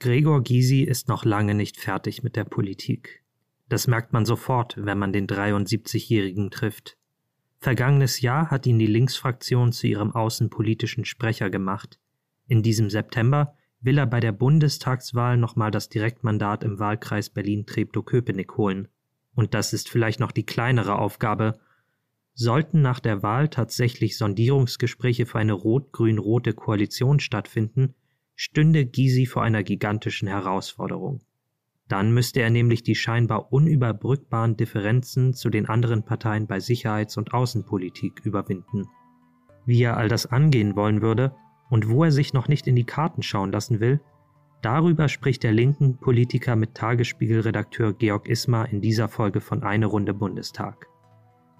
Gregor 0.00 0.42
Gysi 0.42 0.82
ist 0.82 1.08
noch 1.08 1.24
lange 1.24 1.54
nicht 1.54 1.78
fertig 1.78 2.22
mit 2.22 2.36
der 2.36 2.44
Politik. 2.44 3.22
Das 3.68 3.86
merkt 3.86 4.12
man 4.12 4.26
sofort, 4.26 4.76
wenn 4.76 4.98
man 4.98 5.12
den 5.12 5.26
73-Jährigen 5.26 6.50
trifft. 6.50 6.98
Vergangenes 7.58 8.20
Jahr 8.20 8.50
hat 8.50 8.66
ihn 8.66 8.78
die 8.78 8.86
Linksfraktion 8.86 9.72
zu 9.72 9.86
ihrem 9.86 10.14
außenpolitischen 10.14 11.06
Sprecher 11.06 11.48
gemacht. 11.48 11.98
In 12.46 12.62
diesem 12.62 12.90
September 12.90 13.54
will 13.80 13.96
er 13.96 14.06
bei 14.06 14.20
der 14.20 14.32
Bundestagswahl 14.32 15.38
nochmal 15.38 15.70
das 15.70 15.88
Direktmandat 15.88 16.62
im 16.64 16.78
Wahlkreis 16.78 17.30
Berlin-Treptow-Köpenick 17.30 18.56
holen. 18.56 18.88
Und 19.34 19.54
das 19.54 19.72
ist 19.72 19.88
vielleicht 19.88 20.20
noch 20.20 20.32
die 20.32 20.44
kleinere 20.44 20.98
Aufgabe. 20.98 21.58
Sollten 22.34 22.82
nach 22.82 23.00
der 23.00 23.22
Wahl 23.22 23.48
tatsächlich 23.48 24.16
Sondierungsgespräche 24.18 25.24
für 25.24 25.38
eine 25.38 25.52
rot-grün-rote 25.54 26.52
Koalition 26.52 27.20
stattfinden, 27.20 27.94
stünde 28.36 28.86
Gysi 28.86 29.26
vor 29.26 29.42
einer 29.42 29.62
gigantischen 29.62 30.28
Herausforderung. 30.28 31.20
Dann 31.88 32.12
müsste 32.12 32.40
er 32.40 32.50
nämlich 32.50 32.82
die 32.82 32.94
scheinbar 32.94 33.52
unüberbrückbaren 33.52 34.56
Differenzen 34.56 35.34
zu 35.34 35.50
den 35.50 35.66
anderen 35.68 36.04
Parteien 36.04 36.46
bei 36.46 36.58
Sicherheits- 36.58 37.18
und 37.18 37.34
Außenpolitik 37.34 38.20
überwinden. 38.24 38.86
Wie 39.66 39.82
er 39.82 39.96
all 39.96 40.08
das 40.08 40.26
angehen 40.26 40.76
wollen 40.76 41.02
würde 41.02 41.34
und 41.70 41.88
wo 41.88 42.04
er 42.04 42.12
sich 42.12 42.32
noch 42.32 42.48
nicht 42.48 42.66
in 42.66 42.76
die 42.76 42.84
Karten 42.84 43.22
schauen 43.22 43.52
lassen 43.52 43.80
will, 43.80 44.00
darüber 44.62 45.08
spricht 45.08 45.42
der 45.42 45.52
linken 45.52 45.98
Politiker 45.98 46.56
mit 46.56 46.74
Tagesspiegel-Redakteur 46.74 47.92
Georg 47.92 48.28
Ismar 48.28 48.68
in 48.70 48.80
dieser 48.80 49.08
Folge 49.08 49.40
von 49.40 49.62
Eine 49.62 49.86
Runde 49.86 50.14
Bundestag. 50.14 50.86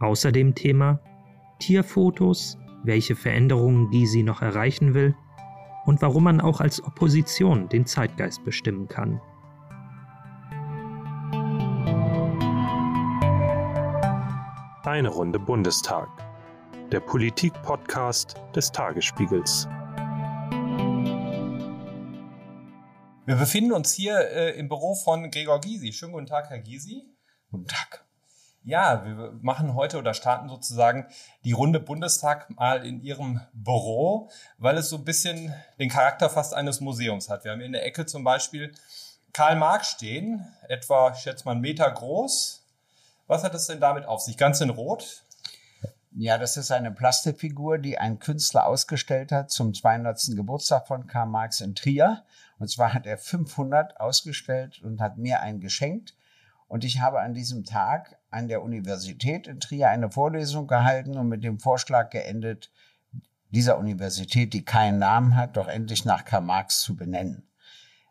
Außerdem 0.01 0.55
Thema 0.55 1.01
Tierfotos, 1.59 2.59
welche 2.83 3.15
Veränderungen 3.15 3.91
Gysi 3.91 4.23
noch 4.23 4.43
erreichen 4.43 4.95
will 4.95 5.15
und 5.87 6.03
warum 6.03 6.25
man 6.25 6.41
auch 6.41 6.61
als 6.61 6.83
Opposition 6.83 7.69
den 7.69 7.87
Zeitgeist 7.87 8.45
bestimmen 8.45 8.89
kann. 8.89 9.21
Eine 14.85 15.09
Runde 15.09 15.39
Bundestag. 15.39 16.09
Der 16.93 17.01
Politik-Podcast 17.01 18.37
des 18.55 18.71
Tagesspiegels. 18.71 19.67
Wir 23.27 23.37
befinden 23.37 23.73
uns 23.73 23.95
hier 23.95 24.19
äh, 24.31 24.59
im 24.59 24.69
Büro 24.69 24.95
von 24.95 25.31
Gregor 25.31 25.61
Gysi. 25.61 25.93
Schönen 25.93 26.13
guten 26.13 26.27
Tag, 26.27 26.51
Herr 26.51 26.59
Gysi. 26.59 27.03
Guten 27.51 27.67
Tag. 27.67 28.04
Ja, 28.67 29.05
wir 29.05 29.39
machen 29.43 29.75
heute 29.75 29.99
oder 29.99 30.15
starten 30.15 30.49
sozusagen 30.49 31.07
die 31.45 31.53
Runde 31.53 31.81
Bundestag 31.81 32.49
mal 32.49 32.87
in 32.87 33.03
Ihrem 33.03 33.43
Büro, 33.53 34.31
weil 34.57 34.79
es 34.79 34.89
so 34.89 34.97
ein 34.97 35.05
bisschen 35.05 35.53
den 35.79 35.91
Charakter 35.91 36.31
fast 36.31 36.55
eines 36.55 36.81
Museums 36.81 37.29
hat. 37.29 37.45
Wir 37.45 37.53
haben 37.53 37.61
in 37.61 37.73
der 37.73 37.85
Ecke 37.85 38.07
zum 38.07 38.25
Beispiel 38.25 38.73
Karl 39.35 39.57
Marx 39.57 39.91
stehen, 39.91 40.47
etwa, 40.67 41.11
ich 41.11 41.19
schätze 41.19 41.45
mal, 41.45 41.51
einen 41.53 41.61
Meter 41.61 41.91
groß. 41.91 42.65
Was 43.27 43.45
hat 43.45 43.55
es 43.55 43.67
denn 43.67 43.81
damit 43.81 44.07
auf 44.07 44.23
sich? 44.23 44.39
Ganz 44.39 44.63
in 44.63 44.71
Rot? 44.71 45.25
Ja, 46.13 46.39
das 46.39 46.57
ist 46.57 46.71
eine 46.71 46.91
Plastikfigur, 46.91 47.77
die 47.77 47.99
ein 47.99 48.19
Künstler 48.19 48.65
ausgestellt 48.65 49.31
hat 49.31 49.51
zum 49.51 49.75
200. 49.75 50.37
Geburtstag 50.37 50.87
von 50.87 51.07
Karl 51.07 51.27
Marx 51.27 51.61
in 51.61 51.75
Trier. 51.75 52.25
Und 52.59 52.69
zwar 52.69 52.95
hat 52.95 53.05
er 53.05 53.19
500 53.19 54.01
ausgestellt 54.01 54.81
und 54.83 55.03
hat 55.03 55.19
mir 55.19 55.41
einen 55.41 55.61
geschenkt. 55.61 56.15
Und 56.67 56.85
ich 56.85 57.01
habe 57.01 57.21
an 57.21 57.35
diesem 57.35 57.65
Tag 57.65 58.17
an 58.35 58.49
der 58.49 58.63
Universität 58.63 59.47
in 59.47 59.61
Trier 59.61 59.89
eine 59.89 60.11
Vorlesung 60.11 60.67
gehalten 60.67 61.17
und 61.17 61.29
mit 61.29 61.45
dem 61.45 61.59
Vorschlag 61.59 62.11
geendet, 62.11 62.71
dieser 63.51 63.79
Universität, 63.79 64.53
die 64.53 64.65
keinen 64.65 64.99
Namen 64.99 65.37
hat, 65.37 65.57
doch 65.57 65.69
endlich 65.69 66.05
nach 66.05 66.25
Karl 66.25 66.43
Marx 66.43 66.81
zu 66.81 66.97
benennen. 66.97 67.49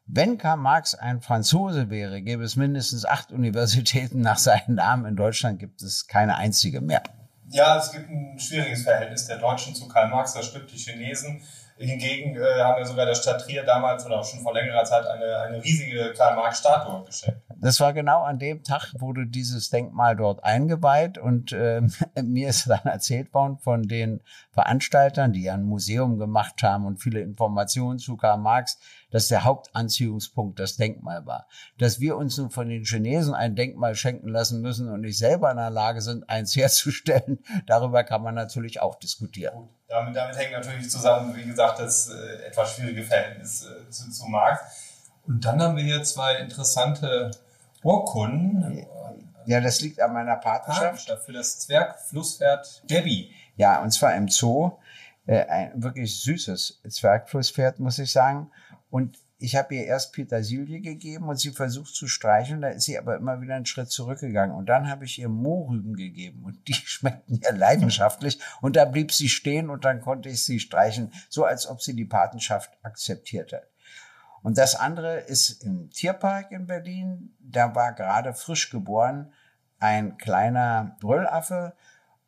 Wenn 0.05 0.37
Karl 0.37 0.57
Marx 0.57 0.95
ein 0.95 1.21
Franzose 1.21 1.89
wäre, 1.89 2.21
gäbe 2.21 2.43
es 2.43 2.55
mindestens 2.55 3.05
acht 3.05 3.31
Universitäten 3.31 4.21
nach 4.21 4.37
seinem 4.37 4.75
Namen. 4.75 5.05
In 5.05 5.15
Deutschland 5.15 5.59
gibt 5.59 5.81
es 5.81 6.07
keine 6.07 6.35
einzige 6.35 6.81
mehr. 6.81 7.03
Ja, 7.49 7.77
es 7.77 7.91
gibt 7.91 8.09
ein 8.09 8.39
schwieriges 8.39 8.83
Verhältnis 8.83 9.27
der 9.27 9.37
Deutschen 9.37 9.75
zu 9.75 9.87
Karl 9.87 10.09
Marx. 10.09 10.33
Da 10.33 10.41
stimmt 10.41 10.71
die 10.71 10.77
Chinesen. 10.77 11.41
Hingegen 11.77 12.35
äh, 12.35 12.61
haben 12.61 12.77
wir 12.77 12.85
sogar 12.85 13.05
der 13.05 13.15
Stadt 13.15 13.41
Trier 13.41 13.63
damals 13.63 14.05
oder 14.05 14.19
auch 14.19 14.25
schon 14.25 14.41
vor 14.41 14.53
längerer 14.53 14.83
Zeit 14.83 15.05
eine, 15.07 15.37
eine 15.39 15.63
riesige 15.63 16.13
Karl-Marx-Statue 16.13 17.05
geschenkt. 17.05 17.41
Das 17.57 17.79
war 17.79 17.93
genau 17.93 18.23
an 18.23 18.39
dem 18.39 18.63
Tag, 18.63 18.93
wurde 18.99 19.25
dieses 19.25 19.69
Denkmal 19.69 20.15
dort 20.15 20.43
eingeweiht 20.43 21.17
und 21.17 21.51
äh, 21.53 21.81
mir 22.21 22.49
ist 22.49 22.69
dann 22.69 22.83
erzählt 22.83 23.33
worden 23.33 23.57
von 23.57 23.83
den 23.83 24.21
Veranstaltern, 24.51 25.33
die 25.33 25.49
ein 25.49 25.63
Museum 25.63 26.19
gemacht 26.19 26.61
haben 26.61 26.85
und 26.85 26.97
viele 26.97 27.21
Informationen 27.21 27.99
zu 27.99 28.17
Karl 28.17 28.37
Marx, 28.37 28.79
dass 29.13 29.27
der 29.27 29.43
Hauptanziehungspunkt 29.43 30.59
das 30.59 30.75
Denkmal 30.75 31.25
war. 31.27 31.47
Dass 31.77 31.99
wir 31.99 32.17
uns 32.17 32.37
nun 32.39 32.49
von 32.49 32.67
den 32.67 32.83
Chinesen 32.83 33.35
ein 33.35 33.55
Denkmal 33.55 33.93
schenken 33.93 34.27
lassen 34.27 34.59
müssen 34.59 34.89
und 34.89 35.01
nicht 35.01 35.19
selber 35.19 35.51
in 35.51 35.57
der 35.57 35.69
Lage 35.69 36.01
sind, 36.01 36.27
eins 36.27 36.55
herzustellen, 36.55 37.39
darüber 37.67 38.03
kann 38.03 38.23
man 38.23 38.33
natürlich 38.33 38.81
auch 38.81 38.95
diskutieren. 38.95 39.55
Gut. 39.55 39.69
Damit, 39.87 40.15
damit 40.15 40.35
hängt 40.35 40.53
natürlich 40.53 40.89
zusammen, 40.89 41.35
wie 41.35 41.45
gesagt, 41.45 41.79
das 41.79 42.09
äh, 42.09 42.47
etwas 42.47 42.75
schwierige 42.75 43.03
Verhältnis 43.03 43.65
äh, 43.65 43.89
zu, 43.91 44.09
zu 44.09 44.25
Marx. 44.25 45.03
Und 45.27 45.45
dann 45.45 45.61
haben 45.61 45.77
wir 45.77 45.83
hier 45.83 46.01
zwei 46.01 46.37
interessante 46.37 47.29
Urkunden. 47.83 48.87
Ja, 49.45 49.61
das 49.61 49.81
liegt 49.81 50.01
an 50.01 50.13
meiner 50.13 50.37
Partnerschaft. 50.37 50.83
Partnerschaft 50.83 51.25
für 51.25 51.33
das 51.33 51.59
Zwergflusspferd 51.59 52.89
Debbie. 52.89 53.31
Ja, 53.57 53.83
und 53.83 53.91
zwar 53.91 54.15
im 54.15 54.27
Zoo. 54.27 54.71
Äh, 55.25 55.45
ein 55.45 55.83
wirklich 55.83 56.19
süßes 56.21 56.81
Zwergflusspferd, 56.89 57.79
muss 57.79 57.99
ich 57.99 58.11
sagen. 58.11 58.51
Und 58.93 59.17
ich 59.39 59.55
habe 59.55 59.73
ihr 59.73 59.85
erst 59.85 60.13
Petersilie 60.13 60.79
gegeben 60.79 61.27
und 61.27 61.37
sie 61.39 61.49
versucht 61.49 61.95
zu 61.95 62.07
streicheln, 62.07 62.61
da 62.61 62.67
ist 62.67 62.83
sie 62.83 62.95
aber 62.95 63.15
immer 63.15 63.41
wieder 63.41 63.55
einen 63.55 63.65
Schritt 63.65 63.89
zurückgegangen. 63.89 64.55
Und 64.55 64.67
dann 64.67 64.87
habe 64.87 65.05
ich 65.05 65.17
ihr 65.17 65.29
Mohrrüben 65.29 65.95
gegeben 65.95 66.43
und 66.45 66.67
die 66.67 66.73
schmeckten 66.75 67.41
ihr 67.41 67.53
leidenschaftlich. 67.53 68.37
Und 68.61 68.75
da 68.75 68.85
blieb 68.85 69.11
sie 69.11 69.29
stehen 69.29 69.71
und 69.71 69.83
dann 69.83 69.99
konnte 69.99 70.29
ich 70.29 70.43
sie 70.43 70.59
streichen, 70.59 71.11
so 71.27 71.43
als 71.43 71.67
ob 71.67 71.81
sie 71.81 71.95
die 71.95 72.05
Patenschaft 72.05 72.69
akzeptierte. 72.83 73.63
Und 74.43 74.59
das 74.59 74.75
andere 74.75 75.21
ist 75.21 75.63
im 75.63 75.89
Tierpark 75.89 76.51
in 76.51 76.67
Berlin. 76.67 77.35
Da 77.39 77.73
war 77.73 77.93
gerade 77.93 78.35
frisch 78.35 78.69
geboren 78.69 79.33
ein 79.79 80.17
kleiner 80.19 80.97
Brüllaffe. 81.01 81.73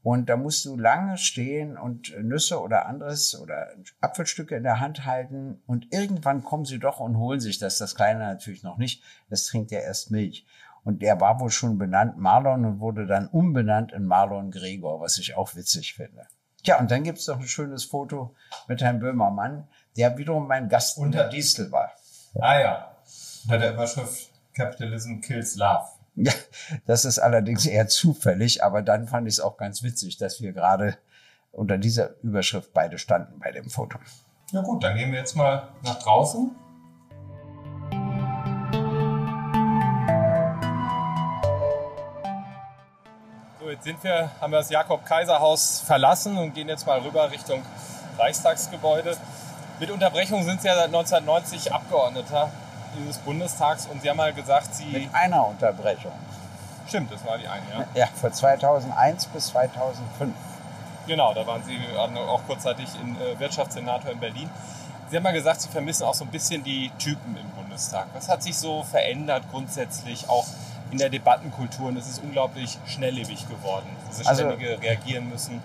Und 0.06 0.30
da 0.30 0.38
musst 0.38 0.64
du 0.66 0.78
lange 0.78 1.18
stehen 1.18 1.80
und 1.80 2.16
Nüsse 2.22 2.62
oder 2.62 2.86
anderes 2.86 3.40
oder 3.42 3.70
Apfelstücke 4.02 4.56
in 4.56 4.62
der 4.62 4.80
Hand 4.80 5.08
halten. 5.08 5.64
Und 5.66 5.92
irgendwann 5.92 6.44
kommen 6.44 6.64
sie 6.64 6.78
doch 6.78 7.00
und 7.00 7.18
holen 7.18 7.40
sich 7.40 7.58
das. 7.58 7.80
Das 7.80 7.96
Kleine 7.96 8.20
natürlich 8.20 8.62
noch 8.62 8.78
nicht. 8.78 9.02
Das 9.32 9.46
trinkt 9.46 9.72
ja 9.72 9.80
erst 9.80 10.12
Milch. 10.12 10.46
Und 10.84 11.02
der 11.02 11.20
war 11.20 11.40
wohl 11.40 11.50
schon 11.50 11.80
benannt 11.80 12.20
Marlon 12.20 12.66
und 12.66 12.80
wurde 12.80 13.08
dann 13.08 13.28
umbenannt 13.30 13.94
in 13.94 14.06
Marlon 14.06 14.52
Gregor, 14.52 15.02
was 15.02 15.18
ich 15.18 15.36
auch 15.36 15.56
witzig 15.56 15.96
finde. 15.96 16.28
Tja, 16.64 16.80
und 16.80 16.92
dann 16.92 17.04
gibt's 17.04 17.26
noch 17.26 17.40
ein 17.40 17.48
schönes 17.48 17.84
Foto 17.84 18.36
mit 18.68 18.84
Herrn 18.84 19.00
Böhmermann, 19.00 19.68
der 19.98 20.16
wiederum 20.20 20.48
mein 20.48 20.70
Gast 20.70 21.00
unter 21.00 21.30
Distel 21.30 21.72
war. 21.72 21.92
Ah 22.40 22.60
ja, 22.60 22.96
unter 23.46 23.58
der 23.58 23.74
Überschrift 23.74 24.30
Capitalism 24.54 25.20
Kills 25.22 25.56
Love. 25.56 25.95
Ja, 26.16 26.32
das 26.86 27.06
ist 27.06 27.20
allerdings 27.20 27.66
eher 27.66 27.88
zufällig, 27.88 28.64
aber 28.64 28.82
dann 28.82 29.08
fand 29.08 29.28
ich 29.28 29.36
es 29.36 29.40
auch 29.40 29.58
ganz 29.58 29.84
witzig, 29.84 30.18
dass 30.18 30.42
wir 30.42 30.54
gerade 30.54 30.98
unter 31.52 31.78
dieser 31.78 32.22
Überschrift 32.22 32.74
beide 32.74 32.98
standen 32.98 33.40
bei 33.40 33.52
dem 33.52 33.70
Foto. 33.70 34.00
Ja 34.52 34.62
gut, 34.62 34.84
dann 34.84 34.96
gehen 34.96 35.12
wir 35.12 35.20
jetzt 35.20 35.36
mal 35.36 35.70
nach 35.84 36.00
draußen. 36.00 36.56
So, 43.60 43.70
jetzt 43.70 43.84
sind 43.84 44.04
wir, 44.04 44.32
haben 44.40 44.52
wir 44.52 44.58
das 44.58 44.70
Jakob-Kaiser-Haus 44.70 45.82
verlassen 45.82 46.38
und 46.38 46.54
gehen 46.54 46.70
jetzt 46.70 46.86
mal 46.86 47.00
rüber 47.00 47.32
Richtung 47.32 47.64
Reichstagsgebäude. 48.18 49.18
Mit 49.80 49.92
Unterbrechung 49.92 50.44
sind 50.44 50.62
Sie 50.62 50.68
ja 50.68 50.76
seit 50.76 50.88
1990 50.88 51.74
Abgeordneter 51.74 52.52
dieses 52.96 53.18
Bundestags 53.20 53.88
und 53.88 54.02
Sie 54.02 54.10
haben 54.10 54.18
mal 54.18 54.34
gesagt, 54.34 54.74
Sie... 54.74 54.86
Mit 54.86 55.14
einer 55.14 55.48
Unterbrechung. 55.48 56.12
Stimmt, 56.88 57.12
das 57.12 57.26
war 57.26 57.38
die 57.38 57.48
eine, 57.48 57.64
ja. 57.72 57.86
Ja, 57.96 58.08
von 58.08 58.32
2001 58.32 59.26
bis 59.28 59.48
2005. 59.48 60.34
Genau, 61.08 61.34
da 61.34 61.46
waren 61.46 61.64
Sie 61.64 61.78
auch 61.98 62.42
kurzzeitig 62.48 62.88
in 63.02 63.16
äh, 63.16 63.40
Wirtschaftssenator 63.40 64.12
in 64.12 64.20
Berlin. 64.20 64.50
Sie 65.10 65.16
haben 65.16 65.24
mal 65.24 65.34
gesagt, 65.34 65.62
Sie 65.62 65.70
vermissen 65.70 66.04
auch 66.04 66.14
so 66.14 66.26
ein 66.26 66.32
bisschen 66.32 66.64
die 66.64 66.92
Typen 66.98 67.38
im 67.38 67.50
Bundestag. 67.52 68.08
Was 68.14 68.28
hat 68.28 68.42
sich 68.42 68.58
so 68.58 68.84
verändert 68.84 69.44
grundsätzlich 69.52 70.28
auch 70.30 70.46
in 70.92 70.98
der 70.98 71.10
Debattenkultur? 71.10 71.90
Und 71.90 71.98
es 71.98 72.08
ist 72.08 72.24
unglaublich 72.24 72.78
schnelllebig 72.88 73.48
geworden, 73.48 73.86
diese 74.10 74.28
also, 74.28 74.46
ständige 74.46 74.82
Reagieren 74.82 75.30
müssen. 75.30 75.62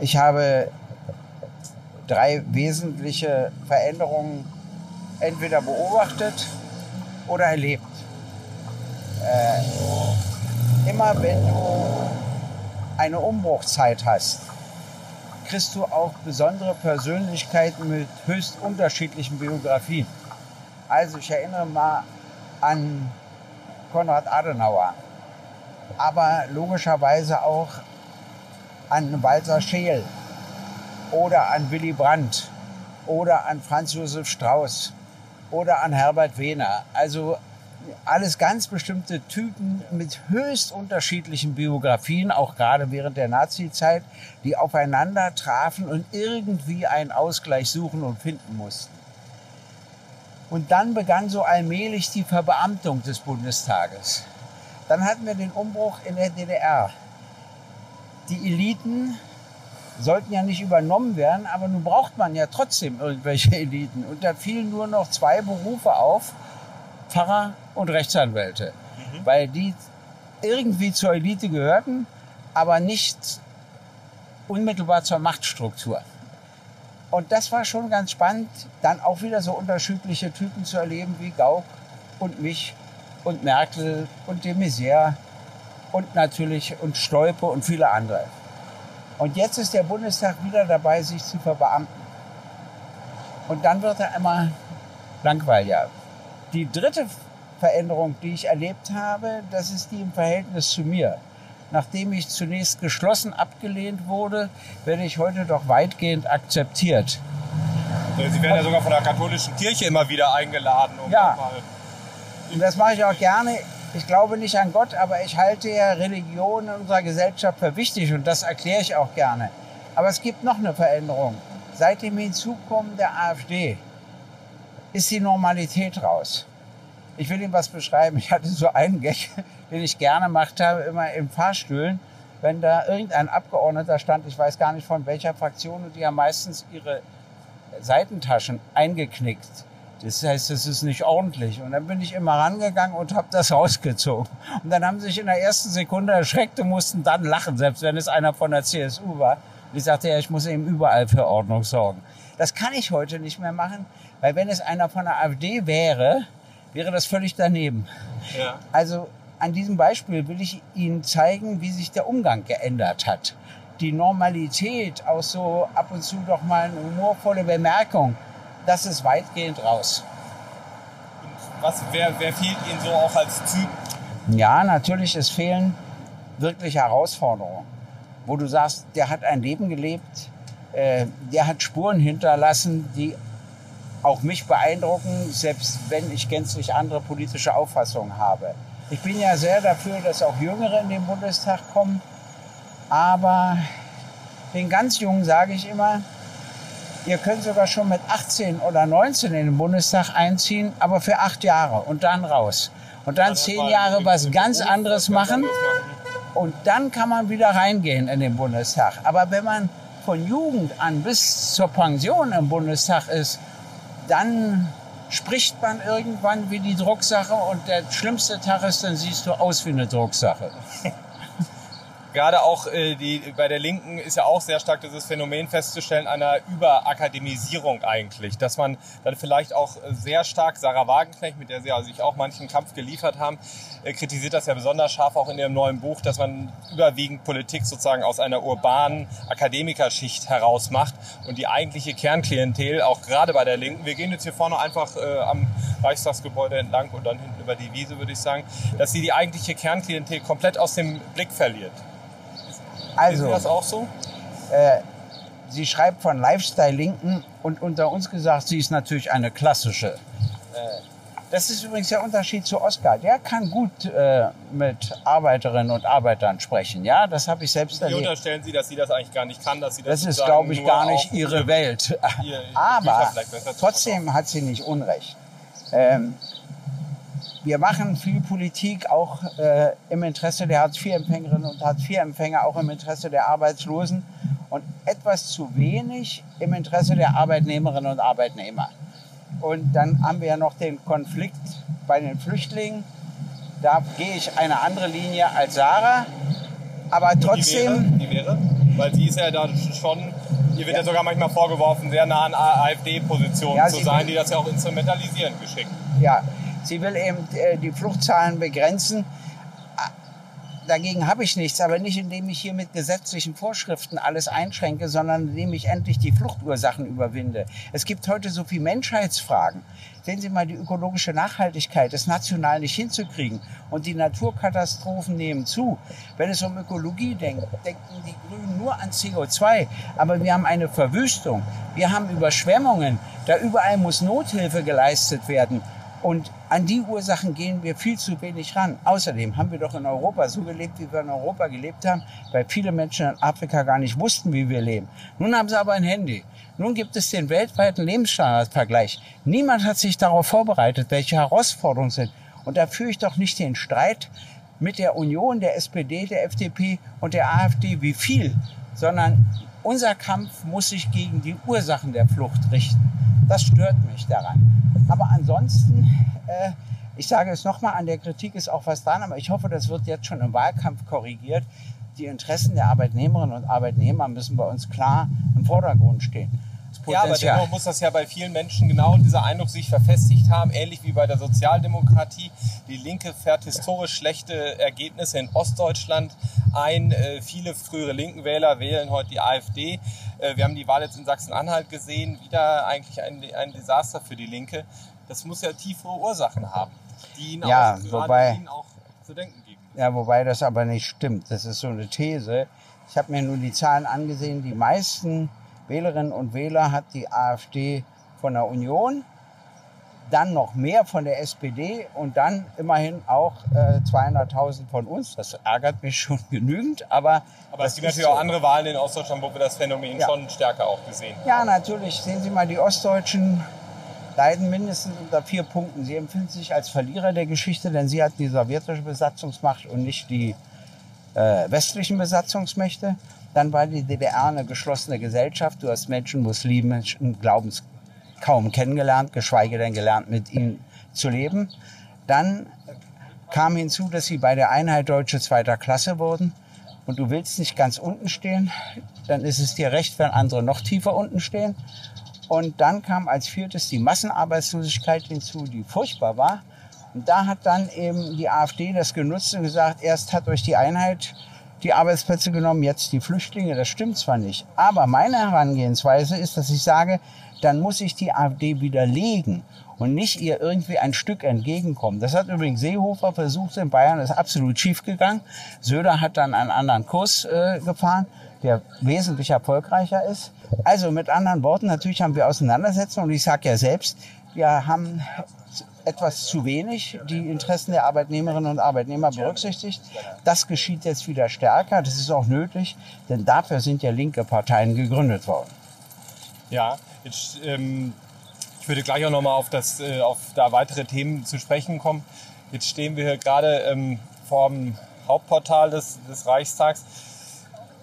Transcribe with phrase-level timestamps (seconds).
[0.00, 0.70] Ich habe
[2.06, 4.44] drei wesentliche Veränderungen
[5.20, 6.46] entweder beobachtet
[7.26, 7.84] oder erlebt.
[9.22, 12.10] Äh, immer wenn du
[12.96, 14.40] eine Umbruchzeit hast,
[15.46, 20.06] kriegst du auch besondere Persönlichkeiten mit höchst unterschiedlichen Biografien.
[20.88, 22.02] Also ich erinnere mal
[22.60, 23.10] an
[23.92, 24.94] Konrad Adenauer,
[25.98, 27.68] aber logischerweise auch
[28.88, 30.04] an Walter Scheel
[31.10, 32.48] oder an Willy Brandt
[33.06, 34.92] oder an Franz Josef Strauß
[35.50, 36.84] oder an Herbert Wehner.
[36.92, 37.38] Also
[38.04, 44.02] alles ganz bestimmte Typen mit höchst unterschiedlichen Biografien, auch gerade während der Nazi-Zeit,
[44.44, 48.92] die aufeinander trafen und irgendwie einen Ausgleich suchen und finden mussten.
[50.50, 54.24] Und dann begann so allmählich die Verbeamtung des Bundestages.
[54.88, 56.90] Dann hatten wir den Umbruch in der DDR.
[58.28, 59.16] Die Eliten
[60.00, 64.04] sollten ja nicht übernommen werden, aber nun braucht man ja trotzdem irgendwelche Eliten.
[64.04, 66.32] Und da fielen nur noch zwei Berufe auf,
[67.08, 69.24] Pfarrer und Rechtsanwälte, mhm.
[69.24, 69.74] weil die
[70.42, 72.06] irgendwie zur Elite gehörten,
[72.54, 73.40] aber nicht
[74.48, 76.02] unmittelbar zur Machtstruktur.
[77.10, 78.48] Und das war schon ganz spannend,
[78.82, 81.64] dann auch wieder so unterschiedliche Typen zu erleben wie Gauck
[82.18, 82.74] und mich
[83.24, 85.14] und Merkel und de Maizière
[85.92, 88.24] und natürlich und Stolpe und viele andere.
[89.18, 92.02] Und jetzt ist der Bundestag wieder dabei, sich zu verbeamten.
[93.48, 94.48] Und dann wird er immer
[95.22, 95.88] langweiliger.
[96.52, 97.06] Die dritte
[97.60, 101.16] Veränderung, die ich erlebt habe, das ist die im Verhältnis zu mir.
[101.70, 104.50] Nachdem ich zunächst geschlossen abgelehnt wurde,
[104.84, 107.18] werde ich heute doch weitgehend akzeptiert.
[108.16, 110.94] Sie werden ja sogar von der katholischen Kirche immer wieder eingeladen.
[111.04, 111.36] Um ja,
[112.52, 113.58] und das mache ich auch gerne.
[113.96, 118.12] Ich glaube nicht an Gott, aber ich halte ja Religion in unserer Gesellschaft für wichtig
[118.12, 119.48] und das erkläre ich auch gerne.
[119.94, 121.34] Aber es gibt noch eine Veränderung.
[121.72, 123.78] Seit dem Hinzukommen der AfD
[124.92, 126.44] ist die Normalität raus.
[127.16, 128.18] Ich will Ihnen was beschreiben.
[128.18, 129.30] Ich hatte so einen Gag,
[129.70, 131.98] den ich gerne gemacht habe, immer in Fahrstühlen.
[132.42, 136.16] Wenn da irgendein Abgeordneter stand, ich weiß gar nicht von welcher Fraktion, und die haben
[136.16, 137.00] meistens ihre
[137.80, 139.64] Seitentaschen eingeknickt.
[140.02, 141.62] Das heißt, das ist nicht ordentlich.
[141.62, 144.30] Und dann bin ich immer rangegangen und habe das rausgezogen.
[144.62, 147.82] Und dann haben sie sich in der ersten Sekunde erschreckt und mussten dann lachen, selbst
[147.82, 149.38] wenn es einer von der CSU war.
[149.72, 152.02] Und ich sagte, ja, ich muss eben überall für Ordnung sorgen.
[152.38, 153.86] Das kann ich heute nicht mehr machen,
[154.20, 156.26] weil wenn es einer von der AfD wäre,
[156.74, 157.86] wäre das völlig daneben.
[158.38, 158.58] Ja.
[158.72, 159.08] Also
[159.38, 163.34] an diesem Beispiel will ich Ihnen zeigen, wie sich der Umgang geändert hat.
[163.80, 168.16] Die Normalität, auch so ab und zu doch mal eine humorvolle Bemerkung,
[168.66, 170.04] das ist weitgehend raus.
[171.22, 173.68] Und was, wer, wer fehlt Ihnen so auch als Typ?
[174.28, 175.74] Ja, natürlich, es fehlen
[176.38, 177.64] wirklich Herausforderungen,
[178.26, 180.30] wo du sagst, der hat ein Leben gelebt,
[180.72, 183.14] äh, der hat Spuren hinterlassen, die
[184.02, 188.54] auch mich beeindrucken, selbst wenn ich gänzlich andere politische Auffassungen habe.
[188.90, 192.00] Ich bin ja sehr dafür, dass auch Jüngere in den Bundestag kommen,
[192.88, 193.58] aber
[194.54, 196.02] den ganz Jungen sage ich immer,
[197.06, 201.44] ihr könnt sogar schon mit 18 oder 19 in den Bundestag einziehen, aber für acht
[201.44, 202.70] Jahre und dann raus.
[203.04, 205.44] Und dann zehn Jahre was ganz anderes machen
[206.34, 208.94] und dann kann man wieder reingehen in den Bundestag.
[209.04, 209.68] Aber wenn man
[210.04, 213.38] von Jugend an bis zur Pension im Bundestag ist,
[214.08, 214.68] dann
[215.08, 219.64] spricht man irgendwann wie die Drucksache und der schlimmste Tag ist, dann siehst du aus
[219.64, 220.50] wie eine Drucksache.
[222.16, 226.06] gerade auch äh, die, bei der Linken ist ja auch sehr stark dieses Phänomen festzustellen
[226.06, 231.70] einer Überakademisierung eigentlich, dass man dann vielleicht auch sehr stark Sarah Wagenknecht, mit der sie
[231.84, 233.38] sich auch manchen Kampf geliefert haben,
[233.84, 237.66] äh, kritisiert das ja besonders scharf auch in ihrem neuen Buch, dass man überwiegend Politik
[237.66, 240.94] sozusagen aus einer urbanen Akademikerschicht heraus macht
[241.28, 244.96] und die eigentliche Kernklientel auch gerade bei der Linken, wir gehen jetzt hier vorne einfach
[244.96, 245.46] äh, am
[245.82, 248.44] Reichstagsgebäude entlang und dann hinten über die Wiese, würde ich sagen,
[248.78, 251.72] dass sie die eigentliche Kernklientel komplett aus dem Blick verliert.
[252.96, 253.86] Also, ist das auch so?
[254.50, 254.80] Äh,
[255.48, 259.94] sie schreibt von Lifestyle-Linken und unter uns gesagt, sie ist natürlich eine klassische.
[260.54, 260.80] Äh,
[261.30, 262.98] das ist übrigens der Unterschied zu Oskar.
[262.98, 266.84] Der kann gut äh, mit Arbeiterinnen und Arbeitern sprechen.
[266.84, 268.00] Ja, das habe ich selbst erlebt.
[268.00, 269.60] Wie unterstellen Sie, dass sie das eigentlich gar nicht kann?
[269.60, 271.98] Dass sie das, das ist, glaube ich, gar nicht ihre Welt.
[272.22, 273.12] Ihr, Aber
[273.58, 275.16] trotzdem hat sie nicht Unrecht.
[275.72, 276.14] Ähm,
[277.46, 283.08] wir machen viel Politik auch äh, im Interesse der Hartz-IV-Empfängerinnen und Hartz-IV-Empfänger, auch im Interesse
[283.08, 284.02] der Arbeitslosen
[284.50, 288.70] und etwas zu wenig im Interesse der Arbeitnehmerinnen und Arbeitnehmer.
[289.40, 291.36] Und dann haben wir ja noch den Konflikt
[291.86, 292.82] bei den Flüchtlingen.
[293.62, 296.04] Da gehe ich eine andere Linie als Sarah.
[296.90, 297.96] Aber trotzdem.
[298.00, 298.10] Die wäre?
[298.10, 298.38] Die wäre?
[298.76, 299.48] Weil sie ist ja da
[299.80, 300.00] schon,
[300.56, 304.14] ihr wird ja, ja sogar manchmal vorgeworfen, sehr nah an AfD-Positionen ja, zu sein, die
[304.14, 305.70] das ja auch instrumentalisieren geschickt.
[306.00, 306.22] Ja,
[306.66, 309.04] Sie will eben äh, die Fluchtzahlen begrenzen.
[310.66, 315.28] dagegen habe ich nichts, aber nicht indem ich hier mit gesetzlichen Vorschriften alles einschränke, sondern
[315.28, 317.46] indem ich endlich die Fluchtursachen überwinde.
[317.72, 319.62] Es gibt heute so viele Menschheitsfragen.
[320.02, 323.40] Sehen Sie mal die ökologische Nachhaltigkeit, das national nicht hinzukriegen.
[323.70, 325.78] Und die Naturkatastrophen nehmen zu.
[326.16, 329.66] Wenn es um Ökologie denkt, denken die Grünen nur an CO2.
[329.96, 331.42] Aber wir haben eine Verwüstung.
[331.74, 332.98] Wir haben Überschwemmungen.
[333.26, 335.60] Da überall muss Nothilfe geleistet werden.
[336.02, 338.78] Und an die Ursachen gehen wir viel zu wenig ran.
[338.84, 342.44] Außerdem haben wir doch in Europa so gelebt, wie wir in Europa gelebt haben, weil
[342.48, 344.88] viele Menschen in Afrika gar nicht wussten, wie wir leben.
[345.18, 346.22] Nun haben sie aber ein Handy.
[346.58, 349.00] Nun gibt es den weltweiten Lebensstandardvergleich.
[349.24, 352.12] Niemand hat sich darauf vorbereitet, welche Herausforderungen sind.
[352.44, 354.08] Und da führe ich doch nicht den Streit
[354.60, 358.34] mit der Union, der SPD, der FDP und der AfD, wie viel,
[358.74, 359.26] sondern
[359.62, 362.80] unser Kampf muss sich gegen die Ursachen der Flucht richten.
[363.28, 364.74] Das stört mich daran.
[364.88, 365.84] Aber ansonsten,
[366.26, 366.52] äh,
[366.96, 369.68] ich sage es nochmal, an der Kritik ist auch was dran, aber ich hoffe, das
[369.68, 371.44] wird jetzt schon im Wahlkampf korrigiert.
[371.98, 376.30] Die Interessen der Arbeitnehmerinnen und Arbeitnehmer müssen bei uns klar im Vordergrund stehen.
[376.86, 380.50] Ja, aber dennoch muss das ja bei vielen Menschen genau dieser Eindruck sich verfestigt haben,
[380.52, 382.30] ähnlich wie bei der Sozialdemokratie.
[382.68, 386.14] Die Linke fährt historisch schlechte Ergebnisse in Ostdeutschland
[386.52, 386.92] ein.
[386.92, 389.80] Äh, viele frühere linken Wähler wählen heute die AfD.
[390.18, 392.18] Äh, wir haben die Wahl jetzt in Sachsen-Anhalt gesehen.
[392.22, 394.64] Wieder eigentlich ein, ein Desaster für die Linke.
[395.08, 396.72] Das muss ja tiefere Ursachen haben,
[397.16, 398.66] die ihnen ja, auch, wobei, ihnen auch
[399.04, 399.60] zu denken geben.
[399.74, 401.30] Ja, wobei das aber nicht stimmt.
[401.30, 402.48] Das ist so eine These.
[402.88, 404.42] Ich habe mir nur die Zahlen angesehen.
[404.42, 405.28] Die meisten
[405.68, 407.84] Wählerinnen und Wähler hat die AfD
[408.20, 409.04] von der Union,
[410.10, 415.16] dann noch mehr von der SPD und dann immerhin auch äh, 200.000 von uns.
[415.16, 417.22] Das ärgert mich schon genügend, aber.
[417.52, 418.12] Aber es gibt natürlich so.
[418.12, 420.06] auch andere Wahlen in Ostdeutschland, wo wir das Phänomen ja.
[420.06, 421.28] schon stärker auch gesehen haben.
[421.28, 421.96] Ja, natürlich.
[421.96, 423.42] Sehen Sie mal, die Ostdeutschen
[424.16, 425.84] leiden mindestens unter vier Punkten.
[425.84, 430.08] Sie empfinden sich als Verlierer der Geschichte, denn sie hatten die sowjetische Besatzungsmacht und nicht
[430.08, 430.34] die
[431.14, 432.96] äh, westlichen Besatzungsmächte.
[433.34, 435.62] Dann war die DDR eine geschlossene Gesellschaft.
[435.62, 437.62] Du hast Menschen, muslimischen Glaubens
[438.20, 441.48] kaum kennengelernt, geschweige denn gelernt, mit ihnen zu leben.
[442.06, 442.46] Dann
[443.30, 446.32] kam hinzu, dass sie bei der Einheit Deutsche zweiter Klasse wurden.
[446.86, 448.52] Und du willst nicht ganz unten stehen,
[449.08, 451.56] dann ist es dir recht, wenn andere noch tiefer unten stehen.
[452.28, 456.42] Und dann kam als viertes die Massenarbeitslosigkeit hinzu, die furchtbar war.
[456.94, 460.56] Und da hat dann eben die AfD das genutzt und gesagt, erst hat euch die
[460.56, 461.14] Einheit
[461.62, 463.54] die Arbeitsplätze genommen, jetzt die Flüchtlinge.
[463.54, 467.00] Das stimmt zwar nicht, aber meine Herangehensweise ist, dass ich sage,
[467.42, 469.42] dann muss ich die AfD widerlegen
[469.78, 472.00] und nicht ihr irgendwie ein Stück entgegenkommen.
[472.00, 475.20] Das hat übrigens Seehofer versucht in Bayern, ist absolut schief gegangen.
[475.60, 478.06] Söder hat dann einen anderen Kurs äh, gefahren,
[478.42, 480.32] der wesentlich erfolgreicher ist.
[480.64, 483.98] Also mit anderen Worten, natürlich haben wir Auseinandersetzungen und ich sage ja selbst,
[484.34, 485.02] wir haben
[485.86, 489.80] etwas zu wenig die Interessen der Arbeitnehmerinnen und Arbeitnehmer berücksichtigt.
[490.24, 491.82] Das geschieht jetzt wieder stärker.
[491.82, 492.76] Das ist auch nötig,
[493.08, 495.50] denn dafür sind ja linke Parteien gegründet worden.
[496.50, 497.92] Ja, jetzt, ähm,
[498.60, 499.50] ich würde gleich auch nochmal auf,
[499.80, 502.04] äh, auf da weitere Themen zu sprechen kommen.
[502.52, 504.76] Jetzt stehen wir hier gerade ähm, vor dem
[505.06, 506.84] Hauptportal des, des Reichstags.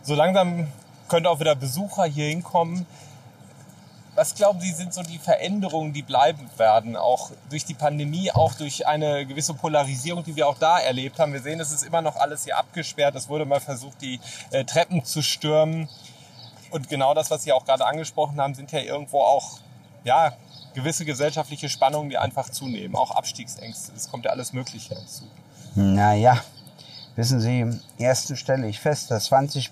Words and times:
So 0.01 0.15
langsam 0.15 0.67
könnte 1.07 1.29
auch 1.29 1.39
wieder 1.39 1.55
Besucher 1.55 2.05
hier 2.05 2.27
hinkommen. 2.27 2.85
Was 4.15 4.35
glauben 4.35 4.61
Sie, 4.61 4.71
sind 4.71 4.93
so 4.93 5.01
die 5.01 5.17
Veränderungen, 5.17 5.91
die 5.91 6.03
bleiben 6.03 6.47
werden, 6.57 6.95
auch 6.95 7.31
durch 7.49 7.65
die 7.65 7.73
Pandemie, 7.73 8.31
auch 8.31 8.53
durch 8.53 8.85
eine 8.85 9.25
gewisse 9.25 9.55
Polarisierung, 9.55 10.23
die 10.23 10.35
wir 10.35 10.47
auch 10.47 10.59
da 10.59 10.79
erlebt 10.79 11.17
haben? 11.17 11.33
Wir 11.33 11.41
sehen, 11.41 11.59
es 11.59 11.71
ist 11.71 11.83
immer 11.83 12.01
noch 12.01 12.15
alles 12.17 12.43
hier 12.43 12.57
abgesperrt. 12.57 13.15
Es 13.15 13.27
wurde 13.27 13.45
mal 13.45 13.59
versucht, 13.59 14.01
die 14.01 14.19
äh, 14.51 14.65
Treppen 14.65 15.03
zu 15.03 15.23
stürmen. 15.23 15.89
Und 16.69 16.89
genau 16.89 17.15
das, 17.15 17.31
was 17.31 17.43
Sie 17.43 17.51
auch 17.51 17.65
gerade 17.65 17.85
angesprochen 17.85 18.39
haben, 18.39 18.53
sind 18.53 18.71
ja 18.71 18.79
irgendwo 18.79 19.19
auch 19.19 19.57
ja, 20.03 20.33
gewisse 20.75 21.05
gesellschaftliche 21.05 21.69
Spannungen, 21.69 22.09
die 22.09 22.17
einfach 22.17 22.49
zunehmen. 22.49 22.95
Auch 22.95 23.11
Abstiegsängste. 23.11 23.93
Es 23.95 24.09
kommt 24.11 24.25
ja 24.25 24.31
alles 24.31 24.53
Mögliche 24.53 24.95
hinzu. 24.95 25.23
Naja, 25.75 26.39
wissen 27.15 27.39
Sie, 27.39 27.79
erstens 27.97 28.39
stelle 28.39 28.67
ich 28.67 28.79
fest, 28.79 29.09
dass 29.09 29.25
20 29.25 29.71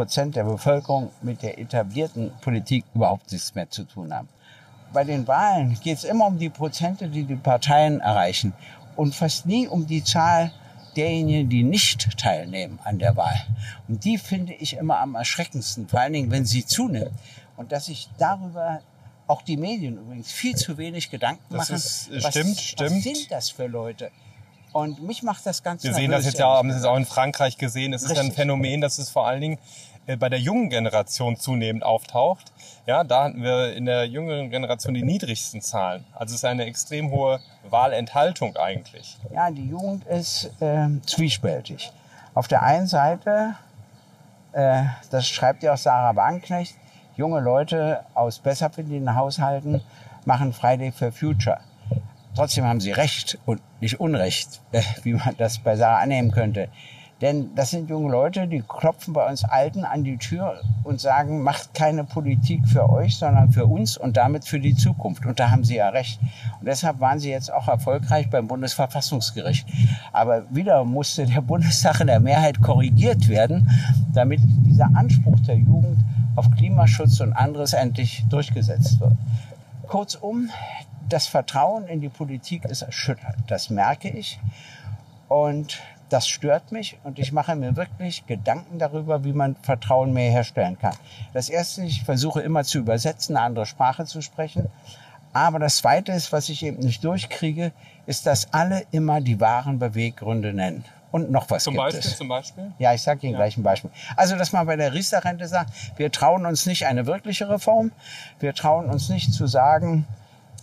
Prozent 0.00 0.34
der 0.34 0.44
Bevölkerung 0.44 1.10
mit 1.20 1.42
der 1.42 1.58
etablierten 1.58 2.32
Politik 2.40 2.86
überhaupt 2.94 3.30
nichts 3.30 3.54
mehr 3.54 3.68
zu 3.68 3.84
tun 3.84 4.14
haben. 4.14 4.30
Bei 4.94 5.04
den 5.04 5.28
Wahlen 5.28 5.78
geht 5.82 5.98
es 5.98 6.04
immer 6.04 6.24
um 6.26 6.38
die 6.38 6.48
Prozente, 6.48 7.06
die 7.06 7.24
die 7.24 7.36
Parteien 7.36 8.00
erreichen 8.00 8.54
und 8.96 9.14
fast 9.14 9.44
nie 9.44 9.68
um 9.68 9.86
die 9.86 10.02
Zahl 10.02 10.52
derjenigen, 10.96 11.50
die 11.50 11.64
nicht 11.64 12.18
teilnehmen 12.18 12.78
an 12.82 12.98
der 12.98 13.14
Wahl. 13.14 13.44
Und 13.88 14.02
die 14.06 14.16
finde 14.16 14.54
ich 14.54 14.78
immer 14.78 15.00
am 15.00 15.16
erschreckendsten, 15.16 15.86
vor 15.86 16.00
allen 16.00 16.14
Dingen, 16.14 16.30
wenn 16.30 16.46
sie 16.46 16.64
zunimmt. 16.64 17.12
Und 17.58 17.70
dass 17.70 17.84
sich 17.84 18.08
darüber 18.16 18.80
auch 19.26 19.42
die 19.42 19.58
Medien 19.58 19.98
übrigens 19.98 20.32
viel 20.32 20.56
zu 20.56 20.78
wenig 20.78 21.10
Gedanken 21.10 21.44
das 21.50 21.58
machen. 21.58 21.76
Ist, 21.76 22.10
was, 22.22 22.30
stimmt, 22.30 22.58
stimmt. 22.58 22.90
Was 22.90 23.02
sind 23.02 23.30
das 23.30 23.50
für 23.50 23.66
Leute? 23.66 24.10
Und 24.72 25.02
mich 25.02 25.22
macht 25.22 25.44
das 25.46 25.62
ganz 25.62 25.82
Wir 25.82 25.94
sehen 25.94 26.10
das 26.10 26.24
jetzt 26.24 26.38
ja, 26.38 26.46
haben 26.46 26.68
das 26.68 26.78
jetzt 26.78 26.86
auch 26.86 26.96
in 26.96 27.06
Frankreich 27.06 27.56
gesehen. 27.56 27.92
Es 27.92 28.02
ist 28.02 28.16
ein 28.16 28.32
Phänomen, 28.32 28.80
dass 28.80 28.98
es 28.98 29.10
vor 29.10 29.26
allen 29.26 29.40
Dingen 29.40 29.58
bei 30.18 30.28
der 30.28 30.40
jungen 30.40 30.70
Generation 30.70 31.36
zunehmend 31.36 31.84
auftaucht. 31.84 32.52
Ja, 32.86 33.04
da 33.04 33.24
hatten 33.24 33.42
wir 33.42 33.74
in 33.74 33.84
der 33.84 34.06
jüngeren 34.06 34.50
Generation 34.50 34.94
die 34.94 35.02
niedrigsten 35.02 35.60
Zahlen. 35.60 36.04
Also 36.12 36.32
es 36.32 36.40
ist 36.40 36.44
eine 36.44 36.64
extrem 36.64 37.10
hohe 37.10 37.40
Wahlenthaltung 37.68 38.56
eigentlich. 38.56 39.18
Ja, 39.32 39.50
die 39.50 39.68
Jugend 39.68 40.04
ist 40.06 40.50
äh, 40.60 40.88
zwiespältig. 41.06 41.92
Auf 42.34 42.48
der 42.48 42.62
einen 42.62 42.86
Seite, 42.86 43.54
äh, 44.52 44.84
das 45.10 45.28
schreibt 45.28 45.62
ja 45.62 45.74
auch 45.74 45.78
Sarah 45.78 46.16
Wagenknecht, 46.16 46.74
junge 47.16 47.40
Leute 47.40 48.04
aus 48.14 48.38
besser 48.38 48.70
verdienenden 48.70 49.14
Haushalten 49.14 49.82
machen 50.24 50.52
Friday 50.52 50.92
for 50.92 51.12
Future. 51.12 51.60
Trotzdem 52.34 52.64
haben 52.64 52.80
sie 52.80 52.92
Recht 52.92 53.38
und 53.44 53.60
nicht 53.80 54.00
Unrecht, 54.00 54.60
wie 55.02 55.14
man 55.14 55.36
das 55.36 55.58
bei 55.58 55.76
Sarah 55.76 55.98
annehmen 55.98 56.30
könnte. 56.30 56.68
Denn 57.20 57.54
das 57.54 57.70
sind 57.70 57.90
junge 57.90 58.10
Leute, 58.10 58.48
die 58.48 58.62
klopfen 58.62 59.12
bei 59.12 59.28
uns 59.28 59.44
Alten 59.44 59.84
an 59.84 60.04
die 60.04 60.16
Tür 60.16 60.62
und 60.84 61.00
sagen, 61.00 61.42
macht 61.42 61.74
keine 61.74 62.04
Politik 62.04 62.66
für 62.66 62.88
euch, 62.88 63.16
sondern 63.18 63.52
für 63.52 63.66
uns 63.66 63.98
und 63.98 64.16
damit 64.16 64.46
für 64.46 64.58
die 64.58 64.74
Zukunft. 64.74 65.26
Und 65.26 65.38
da 65.38 65.50
haben 65.50 65.62
sie 65.62 65.76
ja 65.76 65.90
recht. 65.90 66.18
Und 66.58 66.66
deshalb 66.66 66.98
waren 67.00 67.18
sie 67.18 67.30
jetzt 67.30 67.52
auch 67.52 67.68
erfolgreich 67.68 68.30
beim 68.30 68.48
Bundesverfassungsgericht. 68.48 69.68
Aber 70.12 70.44
wieder 70.50 70.82
musste 70.84 71.26
der 71.26 71.40
Bundestag 71.42 72.00
in 72.00 72.06
der 72.06 72.20
Mehrheit 72.20 72.62
korrigiert 72.62 73.28
werden, 73.28 73.68
damit 74.14 74.40
dieser 74.64 74.88
Anspruch 74.94 75.40
der 75.40 75.56
Jugend 75.56 75.98
auf 76.36 76.50
Klimaschutz 76.52 77.20
und 77.20 77.34
anderes 77.34 77.74
endlich 77.74 78.24
durchgesetzt 78.30 78.98
wird. 78.98 79.12
Kurzum, 79.86 80.48
das 81.10 81.26
Vertrauen 81.26 81.86
in 81.86 82.00
die 82.00 82.08
Politik 82.08 82.64
ist 82.64 82.80
erschüttert. 82.80 83.36
Das 83.48 83.68
merke 83.68 84.08
ich. 84.08 84.40
Und 85.28 85.80
das 86.12 86.28
stört 86.28 86.72
mich 86.72 86.98
und 87.04 87.18
ich 87.18 87.32
mache 87.32 87.54
mir 87.56 87.76
wirklich 87.76 88.26
Gedanken 88.26 88.78
darüber, 88.78 89.24
wie 89.24 89.32
man 89.32 89.56
Vertrauen 89.62 90.12
mehr 90.12 90.30
herstellen 90.30 90.78
kann. 90.78 90.94
Das 91.32 91.48
erste, 91.48 91.82
ich 91.82 92.02
versuche 92.04 92.40
immer 92.40 92.64
zu 92.64 92.78
übersetzen, 92.78 93.36
eine 93.36 93.46
andere 93.46 93.66
Sprache 93.66 94.04
zu 94.04 94.20
sprechen. 94.20 94.66
Aber 95.32 95.58
das 95.60 95.76
zweite 95.76 96.12
ist, 96.12 96.32
was 96.32 96.48
ich 96.48 96.64
eben 96.64 96.80
nicht 96.80 97.04
durchkriege, 97.04 97.72
ist, 98.06 98.26
dass 98.26 98.52
alle 98.52 98.84
immer 98.90 99.20
die 99.20 99.40
wahren 99.40 99.78
Beweggründe 99.78 100.52
nennen. 100.52 100.84
Und 101.12 101.30
noch 101.30 101.50
was 101.50 101.64
Zum 101.64 101.74
gibt 101.74 101.84
Beispiel, 101.84 102.00
es. 102.10 102.16
zum 102.16 102.28
Beispiel? 102.28 102.72
Ja, 102.78 102.94
ich 102.94 103.02
sage 103.02 103.20
Ihnen 103.26 103.32
Ja. 103.32 103.38
gleich 103.40 103.56
ein 103.56 103.62
Beispiel. 103.64 103.90
Also, 104.16 104.36
dass 104.36 104.52
man 104.52 104.66
bei 104.66 104.76
der 104.76 104.92
Riester-Rente 104.92 105.46
sagt, 105.48 105.70
wir 105.96 106.10
trauen 106.12 106.46
uns 106.46 106.66
nicht 106.66 106.86
eine 106.86 107.06
wirkliche 107.06 107.48
Reform. 107.48 107.90
Wir 108.38 108.54
trauen 108.54 108.86
uns 108.86 109.08
nicht 109.08 109.32
zu 109.32 109.46
sagen, 109.48 110.06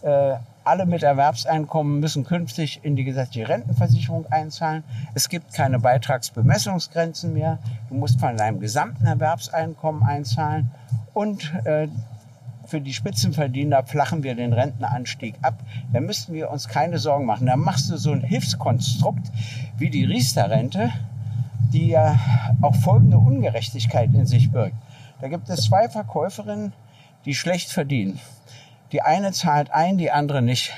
äh, 0.03 0.35
alle 0.67 0.85
mit 0.85 1.03
Erwerbseinkommen 1.03 1.99
müssen 1.99 2.25
künftig 2.25 2.81
in 2.83 2.95
die 2.95 3.03
gesetzliche 3.03 3.49
Rentenversicherung 3.49 4.25
einzahlen. 4.27 4.83
Es 5.13 5.29
gibt 5.29 5.53
keine 5.53 5.79
Beitragsbemessungsgrenzen 5.79 7.33
mehr. 7.33 7.59
Du 7.89 7.95
musst 7.95 8.19
von 8.19 8.37
deinem 8.37 8.59
gesamten 8.59 9.05
Erwerbseinkommen 9.05 10.03
einzahlen. 10.03 10.69
Und 11.13 11.53
äh, 11.65 11.87
für 12.67 12.81
die 12.81 12.93
Spitzenverdiener 12.93 13.83
flachen 13.83 14.23
wir 14.23 14.35
den 14.35 14.53
Rentenanstieg 14.53 15.35
ab. 15.41 15.63
Da 15.93 16.01
müssten 16.01 16.33
wir 16.33 16.51
uns 16.51 16.67
keine 16.67 16.99
Sorgen 16.99 17.25
machen. 17.25 17.47
Da 17.47 17.55
machst 17.55 17.89
du 17.89 17.97
so 17.97 18.11
ein 18.11 18.21
Hilfskonstrukt 18.21 19.31
wie 19.77 19.89
die 19.89 20.03
Riester-Rente, 20.03 20.91
die 21.71 21.87
ja 21.87 22.19
auch 22.61 22.75
folgende 22.75 23.17
Ungerechtigkeit 23.17 24.13
in 24.13 24.25
sich 24.25 24.51
birgt. 24.51 24.75
Da 25.21 25.29
gibt 25.29 25.49
es 25.49 25.63
zwei 25.63 25.87
Verkäuferinnen, 25.89 26.73
die 27.25 27.33
schlecht 27.33 27.71
verdienen. 27.71 28.19
Die 28.91 29.01
eine 29.01 29.31
zahlt 29.31 29.71
ein, 29.71 29.97
die 29.97 30.11
andere 30.11 30.41
nicht. 30.41 30.73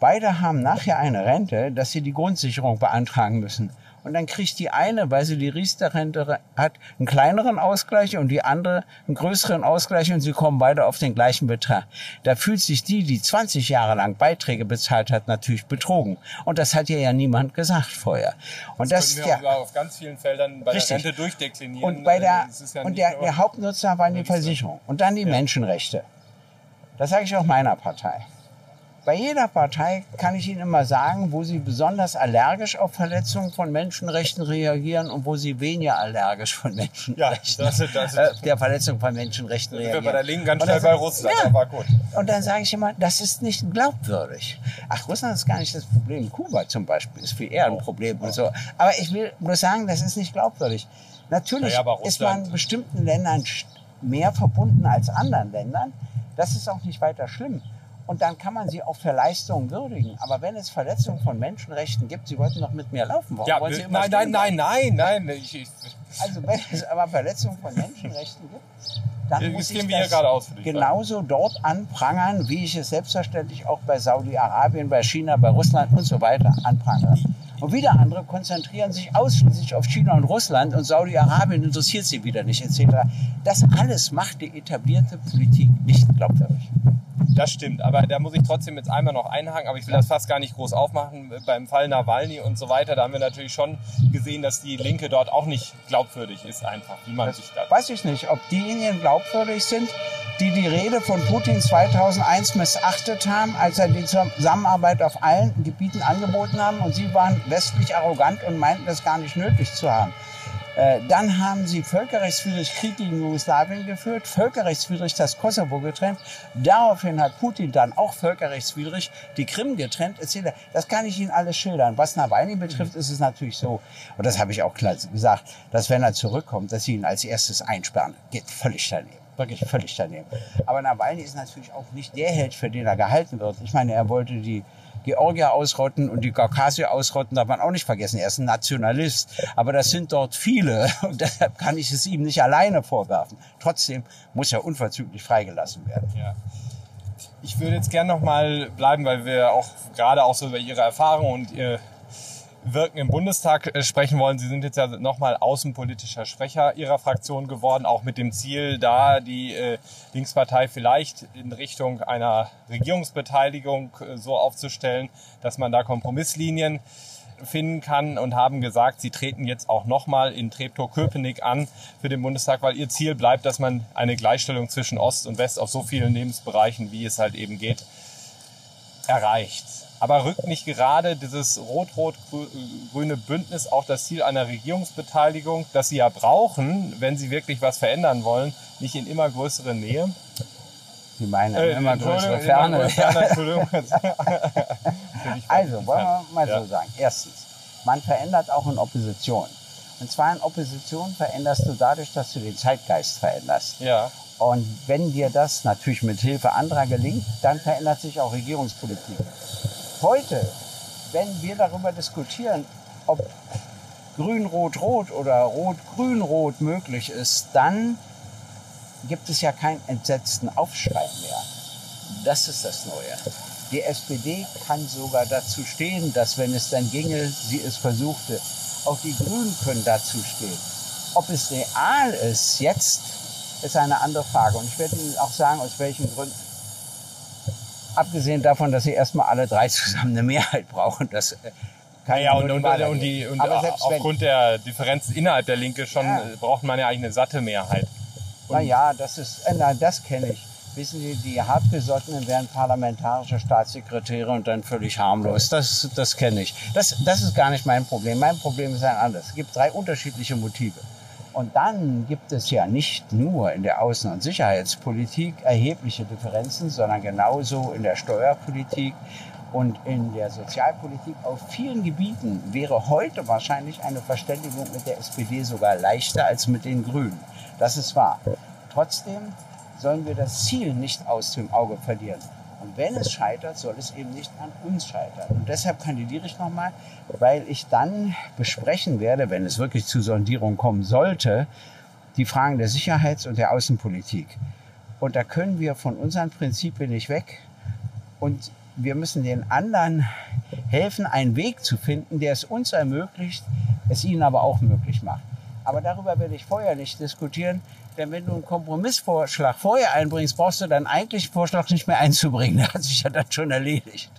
Beide 0.00 0.40
haben 0.40 0.62
nachher 0.62 0.98
eine 0.98 1.24
Rente, 1.24 1.72
dass 1.72 1.90
sie 1.90 2.02
die 2.02 2.12
Grundsicherung 2.12 2.78
beantragen 2.78 3.40
müssen. 3.40 3.70
Und 4.04 4.14
dann 4.14 4.26
kriegt 4.26 4.58
die 4.58 4.70
eine, 4.70 5.10
weil 5.10 5.24
sie 5.24 5.36
die 5.36 5.48
Riester-Rente 5.48 6.38
hat, 6.56 6.72
einen 6.98 7.06
kleineren 7.06 7.58
Ausgleich 7.58 8.16
und 8.16 8.28
die 8.28 8.42
andere 8.42 8.84
einen 9.06 9.16
größeren 9.16 9.64
Ausgleich 9.64 10.12
und 10.12 10.20
sie 10.20 10.32
kommen 10.32 10.58
beide 10.58 10.86
auf 10.86 10.98
den 10.98 11.14
gleichen 11.14 11.46
Betrag. 11.46 11.84
Da 12.22 12.36
fühlt 12.36 12.60
sich 12.60 12.84
die, 12.84 13.02
die 13.02 13.20
20 13.20 13.68
Jahre 13.68 13.96
lang 13.96 14.14
Beiträge 14.14 14.64
bezahlt 14.64 15.10
hat, 15.10 15.28
natürlich 15.28 15.66
betrogen. 15.66 16.16
Und 16.44 16.58
das 16.58 16.74
hat 16.74 16.88
ihr 16.88 17.00
ja 17.00 17.12
niemand 17.12 17.54
gesagt 17.54 17.90
vorher. 17.90 18.34
Und 18.78 18.92
das, 18.92 19.16
können 19.16 19.42
wir 19.42 19.50
ja, 19.50 19.56
auf 19.56 19.74
ganz 19.74 19.98
vielen 19.98 20.16
Feldern 20.16 20.62
bei 20.64 20.72
Richtig. 20.72 20.88
der 20.88 20.96
Rente 21.04 21.12
durchdeklinieren. 21.12 21.96
und 21.96 22.04
bei 22.04 22.18
der, 22.18 22.46
ist 22.48 22.74
ja 22.74 22.82
und 22.82 22.96
der, 22.96 23.18
der 23.20 23.36
Hauptnutzer 23.36 23.98
waren 23.98 24.14
die. 24.14 24.24
Versicherung. 24.24 24.80
Und 24.86 25.00
dann 25.00 25.16
die 25.16 25.24
Menschenrechte. 25.24 26.02
Das 26.98 27.10
sage 27.10 27.24
ich 27.24 27.36
auch 27.36 27.44
meiner 27.44 27.76
Partei. 27.76 28.26
Bei 29.04 29.14
jeder 29.14 29.48
Partei 29.48 30.04
kann 30.18 30.34
ich 30.34 30.48
Ihnen 30.48 30.60
immer 30.60 30.84
sagen, 30.84 31.32
wo 31.32 31.42
sie 31.42 31.58
besonders 31.58 32.14
allergisch 32.14 32.76
auf 32.78 32.92
Verletzungen 32.92 33.50
von 33.50 33.72
Menschenrechten 33.72 34.42
reagieren 34.42 35.08
und 35.10 35.24
wo 35.24 35.34
sie 35.34 35.58
weniger 35.60 35.98
allergisch 35.98 36.54
von 36.54 36.74
Menschenrechten, 36.74 37.64
das 37.64 37.80
ist- 37.80 37.94
das 37.94 38.12
ist- 38.12 38.18
äh, 38.18 38.28
der 38.44 38.58
Verletzung 38.58 39.00
von 39.00 39.14
Menschenrechten 39.14 39.78
sind 39.78 39.86
wir 39.86 39.94
reagieren. 39.94 40.04
bei 40.04 40.12
der 40.12 40.22
Linken 40.24 40.44
ganz 40.44 40.62
schnell 40.62 40.80
bei 40.82 40.92
Russland, 40.92 41.34
Ja. 41.42 41.46
aber 41.46 41.64
gut. 41.66 41.86
Und 42.16 42.28
dann 42.28 42.42
sage 42.42 42.62
ich 42.62 42.72
immer, 42.74 42.92
das 42.98 43.22
ist 43.22 43.40
nicht 43.40 43.72
glaubwürdig. 43.72 44.60
Ach, 44.90 45.08
Russland 45.08 45.34
ist 45.36 45.46
gar 45.46 45.58
nicht 45.58 45.74
das 45.74 45.86
Problem. 45.86 46.30
Kuba 46.30 46.68
zum 46.68 46.84
Beispiel 46.84 47.22
ist 47.22 47.32
viel 47.32 47.50
eher 47.50 47.66
ein 47.66 47.78
Problem 47.78 48.18
und 48.20 48.34
so. 48.34 48.50
Aber 48.76 48.90
ich 48.98 49.10
will 49.14 49.32
nur 49.38 49.56
sagen, 49.56 49.86
das 49.86 50.02
ist 50.02 50.18
nicht 50.18 50.34
glaubwürdig. 50.34 50.86
Natürlich 51.30 51.72
Ja, 51.72 51.82
ja, 51.82 51.96
ist 52.04 52.20
man 52.20 52.44
in 52.44 52.52
bestimmten 52.52 53.04
Ländern 53.06 53.42
mehr 54.02 54.32
verbunden 54.32 54.84
als 54.84 55.08
anderen 55.08 55.50
Ländern. 55.50 55.92
Das 56.38 56.54
ist 56.54 56.68
auch 56.68 56.82
nicht 56.84 57.00
weiter 57.00 57.26
schlimm. 57.26 57.60
Und 58.06 58.22
dann 58.22 58.38
kann 58.38 58.54
man 58.54 58.70
sie 58.70 58.82
auch 58.82 58.96
für 58.96 59.12
Leistungen 59.12 59.70
würdigen. 59.70 60.16
Aber 60.20 60.40
wenn 60.40 60.54
es 60.56 60.70
Verletzungen 60.70 61.18
von 61.18 61.38
Menschenrechten 61.38 62.06
gibt, 62.08 62.28
Sie 62.28 62.38
wollten 62.38 62.60
doch 62.60 62.70
mit 62.70 62.90
mir 62.92 63.04
laufen. 63.04 63.36
Warum 63.36 63.48
Ja, 63.48 63.60
wollen 63.60 63.74
Sie 63.74 63.82
immer 63.82 64.08
nein, 64.08 64.30
nein, 64.30 64.54
nein, 64.54 64.94
nein, 64.94 65.26
nein. 65.26 65.36
Ich, 65.36 65.66
also 66.22 66.46
wenn 66.46 66.60
es 66.70 66.84
aber 66.84 67.08
Verletzungen 67.08 67.58
von 67.58 67.74
Menschenrechten 67.74 68.48
gibt, 68.48 68.62
dann 69.28 69.42
Wir 69.42 69.50
muss 69.50 69.68
ich 69.68 69.86
das 69.86 70.08
gerade 70.08 70.30
aus, 70.30 70.46
genauso 70.62 71.22
dort 71.22 71.58
anprangern, 71.62 72.48
wie 72.48 72.64
ich 72.64 72.76
es 72.76 72.88
selbstverständlich 72.90 73.66
auch 73.66 73.80
bei 73.80 73.98
Saudi-Arabien, 73.98 74.88
bei 74.88 75.02
China, 75.02 75.36
bei 75.36 75.50
Russland 75.50 75.92
und 75.92 76.04
so 76.04 76.20
weiter 76.20 76.54
anprangere. 76.62 77.18
Und 77.60 77.72
wieder 77.72 77.98
andere 77.98 78.24
konzentrieren 78.24 78.92
sich 78.92 79.14
ausschließlich 79.14 79.74
auf 79.74 79.86
China 79.86 80.14
und 80.14 80.24
Russland 80.24 80.74
und 80.74 80.84
Saudi-Arabien 80.84 81.64
interessiert 81.64 82.04
sie 82.04 82.22
wieder 82.22 82.44
nicht 82.44 82.64
etc. 82.64 82.96
Das 83.44 83.64
alles 83.76 84.12
macht 84.12 84.40
die 84.40 84.56
etablierte 84.56 85.18
Politik 85.18 85.70
nicht 85.84 86.06
glaubwürdig. 86.16 86.70
Das 87.34 87.52
stimmt, 87.52 87.82
aber 87.82 88.02
da 88.02 88.18
muss 88.18 88.34
ich 88.34 88.42
trotzdem 88.42 88.76
jetzt 88.76 88.90
einmal 88.90 89.14
noch 89.14 89.26
einhaken, 89.26 89.68
aber 89.68 89.78
ich 89.78 89.86
will 89.86 89.94
das 89.94 90.06
fast 90.06 90.28
gar 90.28 90.40
nicht 90.40 90.54
groß 90.54 90.72
aufmachen. 90.72 91.32
Beim 91.46 91.68
Fall 91.68 91.86
Nawalny 91.86 92.40
und 92.40 92.58
so 92.58 92.68
weiter, 92.68 92.96
da 92.96 93.04
haben 93.04 93.12
wir 93.12 93.20
natürlich 93.20 93.52
schon 93.52 93.78
gesehen, 94.12 94.42
dass 94.42 94.60
die 94.62 94.76
Linke 94.76 95.08
dort 95.08 95.30
auch 95.30 95.46
nicht 95.46 95.72
glaubwürdig 95.86 96.44
ist, 96.44 96.64
einfach, 96.64 96.96
wie 97.06 97.12
man 97.12 97.32
sich 97.32 97.44
da. 97.54 97.60
Weiß 97.70 97.90
ich 97.90 98.04
nicht, 98.04 98.28
ob 98.30 98.40
diejenigen 98.48 99.00
glaubwürdig 99.00 99.64
sind, 99.64 99.88
die 100.40 100.52
die 100.52 100.68
Rede 100.68 101.00
von 101.00 101.20
Putin 101.26 101.60
2001 101.60 102.54
missachtet 102.54 103.26
haben, 103.26 103.56
als 103.56 103.78
er 103.78 103.88
die 103.88 104.04
Zusammenarbeit 104.04 105.02
auf 105.02 105.22
allen 105.22 105.52
Gebieten 105.64 106.00
angeboten 106.00 106.60
haben 106.60 106.78
und 106.78 106.94
sie 106.94 107.12
waren 107.12 107.40
westlich 107.46 107.96
arrogant 107.96 108.44
und 108.44 108.56
meinten 108.56 108.86
das 108.86 109.02
gar 109.02 109.18
nicht 109.18 109.36
nötig 109.36 109.72
zu 109.72 109.90
haben. 109.90 110.12
Äh, 110.76 111.00
Dann 111.08 111.40
haben 111.44 111.66
sie 111.66 111.82
völkerrechtswidrig 111.82 112.72
Krieg 112.72 112.96
gegen 112.96 113.20
Jugoslawien 113.20 113.84
geführt, 113.84 114.28
völkerrechtswidrig 114.28 115.12
das 115.14 115.36
Kosovo 115.36 115.80
getrennt. 115.80 116.20
Daraufhin 116.54 117.20
hat 117.20 117.36
Putin 117.40 117.72
dann 117.72 117.92
auch 117.92 118.14
völkerrechtswidrig 118.14 119.10
die 119.36 119.44
Krim 119.44 119.76
getrennt, 119.76 120.20
etc. 120.20 120.54
Das 120.72 120.86
kann 120.86 121.04
ich 121.04 121.18
Ihnen 121.18 121.32
alles 121.32 121.56
schildern. 121.56 121.98
Was 121.98 122.14
Nawalny 122.14 122.54
betrifft, 122.54 122.94
ist 122.94 123.10
es 123.10 123.18
natürlich 123.18 123.58
so, 123.58 123.80
und 124.16 124.24
das 124.24 124.38
habe 124.38 124.52
ich 124.52 124.62
auch 124.62 124.74
klar 124.74 124.94
gesagt, 124.94 125.50
dass 125.72 125.90
wenn 125.90 126.04
er 126.04 126.12
zurückkommt, 126.12 126.70
dass 126.70 126.84
sie 126.84 126.94
ihn 126.94 127.04
als 127.04 127.24
erstes 127.24 127.60
einsperren. 127.60 128.14
Geht 128.30 128.48
völlig 128.48 128.88
daneben. 128.88 129.17
Wirklich 129.38 129.60
völlig 129.60 129.94
daneben. 129.94 130.26
Aber 130.66 130.82
Nawalny 130.82 131.22
ist 131.22 131.36
natürlich 131.36 131.72
auch 131.72 131.84
nicht 131.92 132.16
der 132.16 132.30
Held, 132.30 132.54
für 132.54 132.68
den 132.68 132.86
er 132.86 132.96
gehalten 132.96 133.38
wird. 133.38 133.56
Ich 133.62 133.72
meine, 133.72 133.92
er 133.92 134.08
wollte 134.08 134.34
die 134.34 134.64
Georgier 135.04 135.52
ausrotten 135.52 136.10
und 136.10 136.22
die 136.22 136.32
Kaukasier 136.32 136.90
ausrotten, 136.90 137.36
darf 137.36 137.46
man 137.46 137.60
auch 137.60 137.70
nicht 137.70 137.84
vergessen. 137.84 138.18
Er 138.18 138.26
ist 138.26 138.38
ein 138.38 138.46
Nationalist. 138.46 139.48
Aber 139.54 139.72
das 139.72 139.90
sind 139.90 140.12
dort 140.12 140.34
viele 140.34 140.88
und 141.02 141.20
deshalb 141.20 141.56
kann 141.56 141.78
ich 141.78 141.92
es 141.92 142.04
ihm 142.06 142.22
nicht 142.22 142.42
alleine 142.42 142.82
vorwerfen. 142.82 143.38
Trotzdem 143.60 144.02
muss 144.34 144.52
er 144.52 144.64
unverzüglich 144.64 145.22
freigelassen 145.22 145.86
werden. 145.86 146.12
Ja. 146.16 146.34
Ich 147.42 147.60
würde 147.60 147.76
jetzt 147.76 147.90
gerne 147.90 148.12
noch 148.12 148.20
mal 148.20 148.68
bleiben, 148.76 149.04
weil 149.04 149.24
wir 149.24 149.52
auch 149.52 149.66
gerade 149.94 150.24
auch 150.24 150.34
so 150.34 150.48
über 150.48 150.58
Ihre 150.58 150.80
Erfahrungen 150.80 151.46
und 151.46 151.52
Ihr 151.52 151.78
Wirken 152.64 152.98
im 152.98 153.08
Bundestag 153.08 153.74
äh, 153.74 153.82
sprechen 153.82 154.18
wollen. 154.18 154.38
Sie 154.38 154.48
sind 154.48 154.64
jetzt 154.64 154.76
ja 154.76 154.86
noch 154.86 155.18
mal 155.18 155.36
außenpolitischer 155.36 156.26
Sprecher 156.26 156.76
Ihrer 156.76 156.98
Fraktion 156.98 157.46
geworden, 157.46 157.86
auch 157.86 158.02
mit 158.02 158.18
dem 158.18 158.32
Ziel, 158.32 158.78
da 158.78 159.20
die 159.20 159.54
äh, 159.54 159.78
Linkspartei 160.12 160.68
vielleicht 160.68 161.26
in 161.34 161.52
Richtung 161.52 162.02
einer 162.02 162.50
Regierungsbeteiligung 162.68 163.90
äh, 164.00 164.16
so 164.16 164.36
aufzustellen, 164.36 165.08
dass 165.40 165.58
man 165.58 165.72
da 165.72 165.82
Kompromisslinien 165.82 166.80
finden 167.44 167.80
kann 167.80 168.18
und 168.18 168.34
haben 168.34 168.60
gesagt, 168.60 169.00
sie 169.00 169.10
treten 169.10 169.46
jetzt 169.46 169.68
auch 169.68 169.84
nochmal 169.84 170.32
in 170.32 170.50
Treptow-Köpenick 170.50 171.42
an 171.42 171.68
für 172.00 172.08
den 172.08 172.20
Bundestag, 172.20 172.62
weil 172.62 172.76
ihr 172.76 172.88
Ziel 172.88 173.14
bleibt, 173.14 173.46
dass 173.46 173.60
man 173.60 173.86
eine 173.94 174.16
Gleichstellung 174.16 174.68
zwischen 174.68 174.98
Ost 174.98 175.26
und 175.26 175.38
West 175.38 175.60
auf 175.60 175.70
so 175.70 175.82
vielen 175.82 176.14
Lebensbereichen, 176.14 176.90
wie 176.90 177.04
es 177.04 177.18
halt 177.18 177.34
eben 177.34 177.58
geht, 177.58 177.84
erreicht. 179.06 179.64
Aber 180.00 180.24
rückt 180.24 180.46
nicht 180.46 180.64
gerade 180.64 181.16
dieses 181.16 181.58
rot-rot-grüne 181.58 183.16
Bündnis 183.16 183.66
auch 183.70 183.84
das 183.84 184.04
Ziel 184.04 184.22
einer 184.22 184.46
Regierungsbeteiligung, 184.46 185.66
das 185.72 185.88
sie 185.88 185.96
ja 185.96 186.08
brauchen, 186.08 186.94
wenn 187.00 187.16
sie 187.18 187.30
wirklich 187.30 187.60
was 187.60 187.78
verändern 187.78 188.22
wollen, 188.24 188.54
nicht 188.78 188.94
in 188.94 189.06
immer 189.08 189.28
größere 189.28 189.74
Nähe? 189.74 190.08
Sie 191.18 191.26
meinen 191.26 191.56
Äh, 191.56 191.72
immer 191.72 191.96
größere 191.96 192.38
Ferne. 192.40 192.76
immer 192.76 192.84
größere 192.84 193.02
Ferne, 193.12 193.26
Entschuldigung. 193.26 193.68
Also, 195.48 195.84
wollen 195.86 196.04
wir 196.04 196.24
mal 196.32 196.46
so 196.46 196.66
sagen. 196.66 196.88
Erstens, 196.96 197.32
man 197.84 198.00
verändert 198.00 198.50
auch 198.50 198.66
in 198.66 198.78
Opposition. 198.78 199.46
Und 200.00 200.10
zwar 200.10 200.32
in 200.32 200.40
Opposition 200.40 201.12
veränderst 201.16 201.66
du 201.66 201.72
dadurch, 201.72 202.12
dass 202.12 202.32
du 202.32 202.38
den 202.38 202.56
Zeitgeist 202.56 203.18
veränderst. 203.18 203.80
Ja, 203.80 204.10
Und 204.38 204.64
wenn 204.86 205.12
dir 205.12 205.28
das 205.28 205.64
natürlich 205.64 206.02
mit 206.04 206.20
Hilfe 206.20 206.52
anderer 206.52 206.86
gelingt, 206.86 207.24
dann 207.42 207.58
verändert 207.60 208.00
sich 208.00 208.20
auch 208.20 208.32
Regierungspolitik. 208.32 209.16
Heute, 210.00 210.48
wenn 211.10 211.42
wir 211.42 211.56
darüber 211.56 211.90
diskutieren, 211.90 212.64
ob 213.08 213.18
Grün-Rot-Rot 214.16 215.10
oder 215.10 215.40
Rot-Grün-Rot 215.42 216.60
möglich 216.60 217.10
ist, 217.10 217.46
dann 217.52 217.98
gibt 219.08 219.28
es 219.28 219.40
ja 219.40 219.50
keinen 219.50 219.80
entsetzten 219.88 220.50
Aufschrei 220.56 221.04
mehr. 221.22 221.42
Das 222.24 222.46
ist 222.46 222.64
das 222.64 222.86
Neue. 222.86 223.34
Die 223.72 223.82
SPD 223.82 224.46
kann 224.68 224.86
sogar 224.86 225.26
dazu 225.26 225.64
stehen, 225.64 226.12
dass 226.12 226.38
wenn 226.38 226.54
es 226.54 226.70
dann 226.70 226.88
ginge, 226.92 227.28
sie 227.28 227.60
es 227.60 227.76
versuchte. 227.76 228.40
Auch 228.84 228.98
die 229.02 229.16
Grünen 229.16 229.56
können 229.64 229.84
dazu 229.84 230.18
stehen. 230.22 230.58
Ob 231.14 231.28
es 231.28 231.50
real 231.50 232.12
ist 232.12 232.60
jetzt, 232.60 233.00
ist 233.62 233.76
eine 233.76 234.00
andere 234.00 234.24
Frage. 234.24 234.58
Und 234.58 234.68
ich 234.68 234.78
werde 234.78 234.94
Ihnen 234.94 235.18
auch 235.18 235.32
sagen, 235.32 235.60
aus 235.60 235.72
welchen 235.78 236.12
Gründen. 236.14 236.47
Abgesehen 237.98 238.42
davon, 238.42 238.70
dass 238.72 238.84
sie 238.84 238.92
erstmal 238.92 239.26
alle 239.26 239.46
drei 239.46 239.68
zusammen 239.68 240.12
eine 240.12 240.22
Mehrheit 240.22 240.68
brauchen. 240.68 241.08
Das 241.10 241.32
äh, 241.32 241.36
kann 242.06 242.22
ja, 242.22 242.32
und, 242.34 242.50
und, 242.50 242.64
und, 242.64 243.00
die, 243.00 243.26
und 243.26 243.40
aufgrund 243.40 244.20
der 244.20 244.58
Differenz 244.58 245.10
innerhalb 245.10 245.46
der 245.46 245.56
Linke 245.56 245.86
schon 245.86 246.06
ja. 246.06 246.20
Äh, 246.20 246.36
braucht 246.36 246.62
man 246.62 246.78
ja 246.78 246.88
eigentlich 246.88 247.04
eine 247.04 247.12
satte 247.12 247.40
Mehrheit. 247.40 247.86
Naja, 248.48 248.92
das 248.96 249.18
ist, 249.18 249.40
äh, 249.46 249.54
nein, 249.54 249.78
das 249.78 250.02
kenne 250.02 250.28
ich. 250.28 250.46
Wissen 250.74 251.00
Sie, 251.00 251.16
die 251.16 251.42
Hartgesottenen 251.42 252.26
wären 252.26 252.46
parlamentarische 252.46 253.40
Staatssekretäre 253.40 254.30
und 254.30 254.46
dann 254.46 254.62
völlig 254.62 254.98
harmlos. 254.98 255.48
Das, 255.48 255.88
das 255.96 256.16
kenne 256.16 256.42
ich. 256.42 256.54
Das, 256.72 256.96
das 257.04 257.22
ist 257.22 257.34
gar 257.34 257.50
nicht 257.50 257.66
mein 257.66 257.84
Problem. 257.84 258.18
Mein 258.18 258.38
Problem 258.38 258.74
ist 258.74 258.84
ein 258.84 258.96
anderes. 258.96 259.26
Es 259.26 259.34
gibt 259.34 259.54
drei 259.56 259.72
unterschiedliche 259.72 260.36
Motive. 260.36 260.78
Und 261.38 261.54
dann 261.54 262.04
gibt 262.08 262.32
es 262.32 262.50
ja 262.50 262.66
nicht 262.66 263.12
nur 263.12 263.52
in 263.52 263.62
der 263.62 263.80
Außen- 263.80 264.12
und 264.12 264.24
Sicherheitspolitik 264.24 265.34
erhebliche 265.44 266.04
Differenzen, 266.04 266.68
sondern 266.68 267.00
genauso 267.00 267.70
in 267.76 267.84
der 267.84 267.94
Steuerpolitik 267.94 268.92
und 269.52 269.78
in 269.84 270.12
der 270.14 270.32
Sozialpolitik. 270.32 271.14
Auf 271.22 271.38
vielen 271.48 271.84
Gebieten 271.84 272.42
wäre 272.50 272.88
heute 272.88 273.28
wahrscheinlich 273.28 273.84
eine 273.84 274.00
Verständigung 274.00 274.66
mit 274.72 274.84
der 274.84 274.98
SPD 274.98 275.44
sogar 275.44 275.76
leichter 275.76 276.26
als 276.26 276.48
mit 276.48 276.64
den 276.64 276.82
Grünen. 276.82 277.20
Das 277.60 277.76
ist 277.76 277.94
wahr. 277.94 278.18
Trotzdem 278.72 279.32
sollen 279.78 280.04
wir 280.06 280.16
das 280.16 280.44
Ziel 280.46 280.74
nicht 280.74 281.06
aus 281.06 281.34
dem 281.34 281.52
Auge 281.52 281.76
verlieren. 281.76 282.18
Und 282.60 282.76
wenn 282.76 282.96
es 282.96 283.12
scheitert, 283.12 283.56
soll 283.56 283.74
es 283.78 283.94
eben 283.96 284.12
nicht 284.14 284.30
an 284.40 284.50
uns 284.68 284.86
scheitern. 284.86 285.28
Und 285.28 285.48
deshalb 285.48 285.82
kandidiere 285.82 286.26
ich 286.26 286.38
nochmal, 286.38 286.72
weil 287.18 287.44
ich 287.48 287.66
dann 287.66 288.14
besprechen 288.36 289.00
werde, 289.00 289.30
wenn 289.30 289.44
es 289.46 289.58
wirklich 289.58 289.86
zu 289.86 290.00
Sondierung 290.00 290.56
kommen 290.56 290.82
sollte, 290.82 291.46
die 292.16 292.24
Fragen 292.24 292.58
der 292.58 292.68
Sicherheits- 292.68 293.26
und 293.26 293.38
der 293.38 293.52
Außenpolitik. 293.52 294.26
Und 295.00 295.14
da 295.14 295.22
können 295.22 295.60
wir 295.60 295.76
von 295.76 295.96
unseren 295.96 296.30
Prinzipien 296.30 296.90
nicht 296.90 297.08
weg. 297.08 297.40
Und 298.18 298.50
wir 298.74 298.96
müssen 298.96 299.22
den 299.22 299.48
anderen 299.50 300.06
helfen, 300.68 301.06
einen 301.06 301.36
Weg 301.36 301.64
zu 301.64 301.76
finden, 301.76 302.18
der 302.18 302.32
es 302.32 302.44
uns 302.44 302.72
ermöglicht, 302.72 303.44
es 303.88 304.04
ihnen 304.04 304.22
aber 304.22 304.42
auch 304.42 304.60
möglich 304.60 305.02
macht. 305.02 305.22
Aber 305.64 305.80
darüber 305.80 306.18
werde 306.18 306.34
ich 306.34 306.44
vorher 306.44 306.74
nicht 306.74 306.98
diskutieren, 306.98 307.60
denn 307.98 308.12
wenn 308.12 308.24
du 308.24 308.32
einen 308.32 308.44
Kompromissvorschlag 308.44 309.56
vorher 309.56 309.92
einbringst, 309.92 310.36
brauchst 310.36 310.60
du 310.60 310.66
dann 310.66 310.86
eigentlich 310.86 311.26
den 311.26 311.32
Vorschlag 311.32 311.68
nicht 311.70 311.86
mehr 311.88 311.98
einzubringen. 311.98 312.56
Der 312.58 312.72
hat 312.72 312.82
sich 312.82 313.02
ja 313.02 313.10
dann 313.10 313.30
schon 313.30 313.50
erledigt. 313.50 314.10